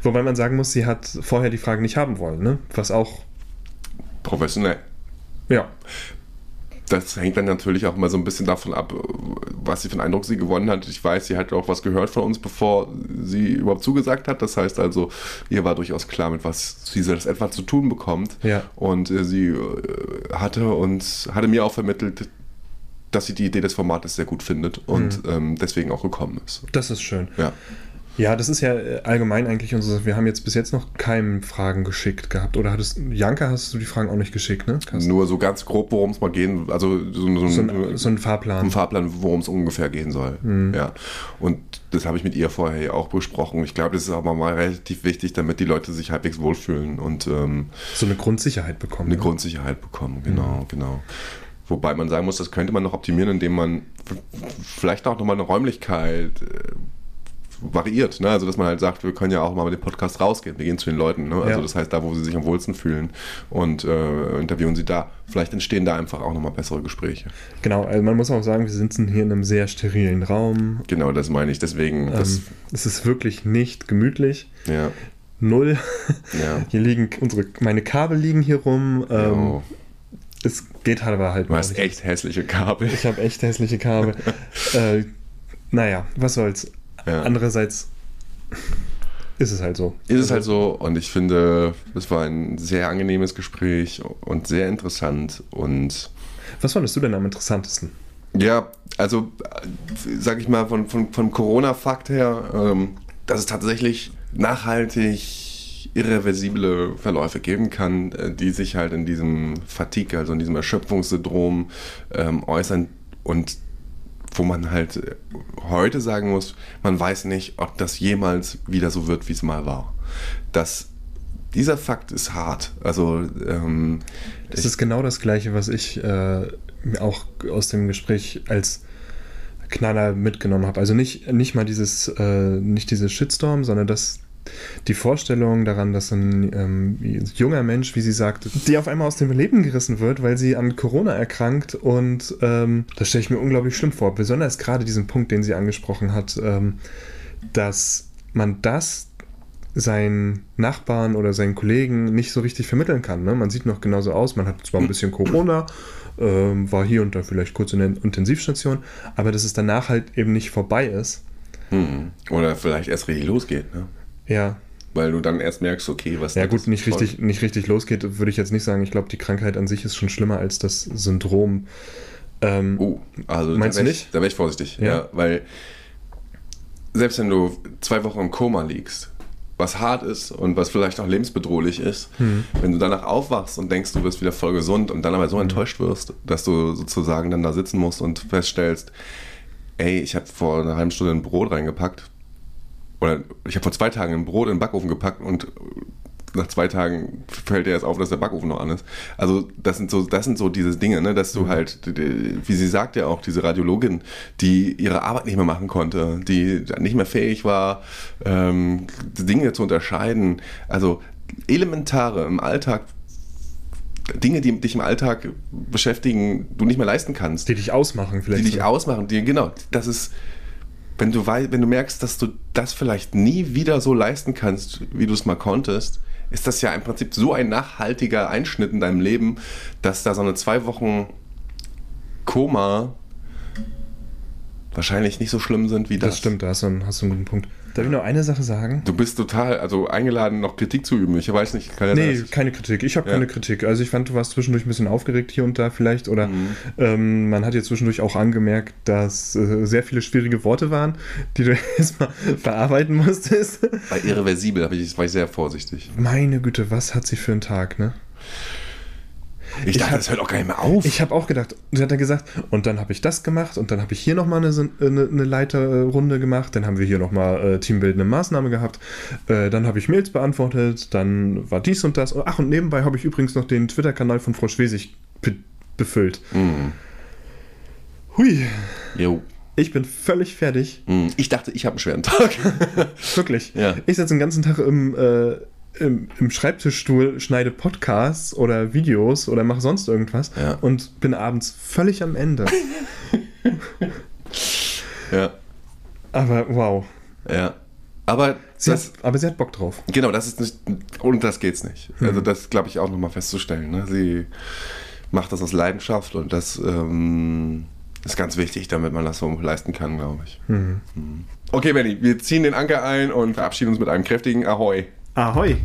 [0.03, 2.57] wobei man sagen muss, sie hat vorher die Fragen nicht haben wollen, ne?
[2.73, 3.21] Was auch,
[4.23, 4.77] Professionell.
[5.49, 5.67] ja,
[6.89, 8.93] Das hängt dann natürlich auch mal so ein bisschen davon ab,
[9.63, 10.87] was sie für einen Eindruck sie gewonnen hat.
[10.87, 12.89] Ich weiß, sie hat auch was gehört von uns, bevor
[13.23, 14.41] sie überhaupt zugesagt hat.
[14.41, 15.09] Das heißt also,
[15.49, 18.37] ihr war durchaus klar, mit was sie das etwa zu tun bekommt.
[18.43, 18.63] Ja.
[18.75, 22.29] Und äh, sie äh, hatte uns, hatte mir auch vermittelt,
[23.11, 26.63] dass sie die Idee des Formates sehr gut findet und ähm, deswegen auch gekommen ist.
[26.71, 27.27] das ist schön.
[27.37, 27.53] Ja.
[28.17, 30.05] Ja, das ist ja äh, allgemein eigentlich unsere.
[30.05, 32.57] Wir haben jetzt bis jetzt noch keinem Fragen geschickt gehabt.
[32.57, 34.79] Oder hattest Janka, hast du die Fragen auch nicht geschickt, ne?
[34.85, 35.09] Carsten?
[35.09, 38.17] Nur so ganz grob, worum es mal gehen, also so, so, So ein, so ein
[38.17, 38.65] Fahrplan.
[38.65, 40.37] ein Fahrplan, worum es ungefähr gehen soll.
[40.41, 40.73] Mhm.
[40.73, 40.93] Ja.
[41.39, 41.59] Und
[41.91, 43.63] das habe ich mit ihr vorher ja auch besprochen.
[43.63, 47.27] Ich glaube, das ist aber mal relativ wichtig, damit die Leute sich halbwegs wohlfühlen und
[47.27, 49.07] ähm, so eine Grundsicherheit bekommen.
[49.07, 49.21] eine ne?
[49.21, 50.21] Grundsicherheit bekommen.
[50.23, 51.01] Genau, genau.
[51.71, 53.81] Wobei man sagen muss, das könnte man noch optimieren, indem man
[54.63, 56.73] vielleicht auch nochmal eine Räumlichkeit äh,
[57.63, 58.19] variiert.
[58.19, 58.29] Ne?
[58.29, 60.57] Also, dass man halt sagt, wir können ja auch mal mit dem Podcast rausgehen.
[60.57, 61.29] Wir gehen zu den Leuten.
[61.29, 61.35] Ne?
[61.35, 61.61] Also, Ja.
[61.61, 63.11] das heißt, da, wo sie sich am wohlsten fühlen
[63.49, 65.11] und äh, interviewen sie da.
[65.27, 67.29] Vielleicht entstehen da einfach auch nochmal bessere Gespräche.
[67.61, 70.81] Genau, also man muss auch sagen, wir sitzen hier in einem sehr sterilen Raum.
[70.87, 71.59] Genau, das meine ich.
[71.59, 72.43] Deswegen, das, Ähm,
[72.73, 74.51] es ist wirklich nicht gemütlich.
[74.65, 74.89] ja,
[75.43, 75.77] Null.
[76.33, 76.65] ja.
[76.69, 79.05] Hier liegen unsere, meine Kabel liegen hier rum.
[79.09, 79.63] Ähm, Oh,
[80.43, 81.79] Es geht halt aber halt du hast nicht.
[81.79, 82.87] echt hässliche Kabel.
[82.91, 84.15] Ich habe echt hässliche Kabel.
[84.73, 85.03] äh,
[85.69, 86.71] naja, was soll's.
[87.05, 87.21] Ja.
[87.21, 87.89] Andererseits
[89.37, 89.95] ist es halt so.
[90.07, 94.67] Ist es halt so und ich finde, es war ein sehr angenehmes Gespräch und sehr
[94.67, 96.09] interessant und
[96.61, 97.91] Was fandest du denn am interessantesten?
[98.37, 98.67] ja,
[98.97, 99.31] also
[100.19, 102.91] sag ich mal von, von, von Corona-Fakt her, ähm,
[103.25, 105.50] dass es tatsächlich nachhaltig
[105.93, 111.69] irreversible Verläufe geben kann, äh, die sich halt in diesem Fatigue, also in diesem Erschöpfungssyndrom
[112.13, 112.87] ähm, äußern
[113.23, 113.57] und
[114.33, 115.15] wo man halt äh,
[115.69, 119.65] heute sagen muss, man weiß nicht, ob das jemals wieder so wird, wie es mal
[119.65, 119.93] war.
[120.51, 120.89] Das,
[121.53, 122.71] dieser Fakt ist hart.
[122.81, 123.99] Also ähm,
[124.49, 126.47] Das ist genau das Gleiche, was ich äh,
[126.99, 128.83] auch aus dem Gespräch als
[129.69, 130.79] Knaller mitgenommen habe.
[130.79, 134.19] Also nicht, nicht mal dieses, äh, nicht dieses Shitstorm, sondern das,
[134.87, 136.97] die Vorstellung daran, dass ein ähm,
[137.35, 140.55] junger Mensch, wie sie sagt, die auf einmal aus dem Leben gerissen wird, weil sie
[140.55, 144.15] an Corona erkrankt und ähm, das stelle ich mir unglaublich schlimm vor.
[144.15, 146.79] Besonders gerade diesen Punkt, den sie angesprochen hat, ähm,
[147.53, 149.07] dass man das
[149.73, 153.23] seinen Nachbarn oder seinen Kollegen nicht so richtig vermitteln kann.
[153.23, 153.35] Ne?
[153.35, 155.65] Man sieht noch genauso aus, man hat zwar ein bisschen Corona,
[156.19, 158.79] ähm, war hier und da vielleicht kurz in der Intensivstation,
[159.15, 161.23] aber dass es danach halt eben nicht vorbei ist.
[161.69, 163.87] hm, oder vielleicht erst richtig losgeht, ne?
[164.31, 164.57] Ja,
[164.93, 168.29] weil du dann erst merkst, okay, was ja gut, nicht richtig, nicht richtig losgeht, würde
[168.29, 168.83] ich jetzt nicht sagen.
[168.83, 171.67] Ich glaube, die Krankheit an sich ist schon schlimmer als das Syndrom.
[172.41, 174.07] Ähm, Oh, also Meinst du wär ich, nicht?
[174.15, 174.85] Da wäre ich vorsichtig, ja.
[174.85, 175.09] Ja.
[175.13, 175.43] weil
[176.93, 179.09] selbst wenn du zwei Wochen im Koma liegst,
[179.57, 182.43] was hart ist und was vielleicht auch lebensbedrohlich ist, Hm.
[182.61, 185.29] wenn du danach aufwachst und denkst, du wirst wieder voll gesund und dann aber Hm.
[185.29, 188.91] so enttäuscht wirst, dass du sozusagen dann da sitzen musst und feststellst,
[189.77, 192.09] ey, ich habe vor einer halben Stunde ein Brot reingepackt
[193.01, 195.47] oder ich habe vor zwei Tagen ein Brot in den Backofen gepackt und
[196.33, 198.85] nach zwei Tagen fällt dir erst auf, dass der Backofen noch an ist.
[199.17, 202.37] Also das sind so, das sind so diese Dinge, ne, dass du halt, d- d-
[202.45, 204.01] wie sie sagt ja auch, diese Radiologin,
[204.39, 207.81] die ihre Arbeit nicht mehr machen konnte, die nicht mehr fähig war,
[208.23, 208.87] ähm,
[209.19, 210.41] Dinge zu unterscheiden.
[210.69, 211.01] Also
[211.49, 212.83] elementare im Alltag,
[214.15, 218.45] Dinge, die dich im Alltag beschäftigen, du nicht mehr leisten kannst die dich ausmachen vielleicht.
[218.45, 218.65] die dich so.
[218.65, 220.13] ausmachen, die, genau, das ist,
[221.01, 225.07] wenn du, wenn du merkst, dass du das vielleicht nie wieder so leisten kannst, wie
[225.07, 225.99] du es mal konntest,
[226.29, 229.37] ist das ja im Prinzip so ein nachhaltiger Einschnitt in deinem Leben,
[229.81, 231.07] dass da so eine zwei Wochen
[232.25, 232.93] Koma
[234.75, 236.11] wahrscheinlich nicht so schlimm sind wie das.
[236.11, 237.47] Das stimmt, da hast du, einen, hast du einen guten Punkt.
[237.73, 238.81] Darf ich noch eine Sache sagen?
[238.85, 241.17] Du bist total, also eingeladen, noch Kritik zu üben.
[241.17, 242.83] Ich weiß nicht, kann Nee, dass- keine Kritik.
[242.83, 243.13] Ich habe Ja.
[243.13, 243.63] keine Kritik.
[243.63, 246.07] Also ich fand, du warst zwischendurch ein bisschen aufgeregt hier und da vielleicht.
[246.09, 246.47] Oder Mhm.
[246.77, 250.95] ähm, man hat dir zwischendurch auch angemerkt, dass äh, sehr viele schwierige Worte waren,
[251.37, 253.61] die du erstmal verarbeiten musstest.
[253.89, 255.91] bei irreversibel ich, war ich sehr vorsichtig.
[255.97, 257.93] Meine Güte, was hat sie für einen Tag, ne?
[259.65, 260.85] Ich, dachte, hab- das hört auch gar nicht mehr auf.
[260.85, 263.71] Ich habe auch gedacht, sie hat dann gesagt, und dann habe ich das gemacht und
[263.71, 266.85] dann habe ich hier nochmal eine, Sin- äh, eine, eine Leiterrunde gemacht, dann haben wir
[266.85, 268.79] hier nochmal äh, teambildende Maßnahme gehabt,
[269.27, 272.15] äh, dann habe ich Mails beantwortet, dann war dies und das.
[272.17, 275.35] Ach, und nebenbei habe ich übrigens noch den Twitter-Kanal von Frau Schwesig be
[275.77, 276.21] befüllt.
[276.33, 276.71] Mhm.
[278.17, 278.45] Hui,
[278.97, 279.21] Jo.
[279.55, 280.83] ich bin völlig fertig.
[280.85, 281.07] Mhm.
[281.17, 282.31] Ich dachte, ich habe einen schweren Tag.
[283.15, 283.53] Wirklich.
[283.55, 283.75] Ja.
[283.85, 285.37] Ich sitze den ganzen Tag im, äh,
[285.79, 290.55] im, im Schreibtischstuhl, schneide Podcasts oder Videos oder mache sonst irgendwas Ja.
[290.61, 292.45] und bin abends völlig am Ende.
[295.11, 295.31] ja.
[296.11, 296.85] Aber wow.
[297.29, 297.55] Ja.
[298.05, 299.81] Aber Sie das, hat, aber sie hat Bock drauf.
[299.91, 300.57] genau, das ist nicht,
[300.99, 301.91] und das geht's nicht.
[302.01, 302.07] Mhm.
[302.07, 303.71] Also das glaube ich auch nochmal festzustellen.
[303.71, 303.85] Ne?
[303.87, 304.25] Sie
[305.11, 307.65] macht das aus Leidenschaft und das ähm,
[308.03, 310.41] ist ganz wichtig, damit man das so leisten kann, glaube ich.
[310.47, 310.81] Mhm.
[311.51, 314.85] Okay, Benny, wir ziehen den Anker ein und verabschieden uns mit einem kräftigen Ahoi.
[315.15, 315.59] Ahoj!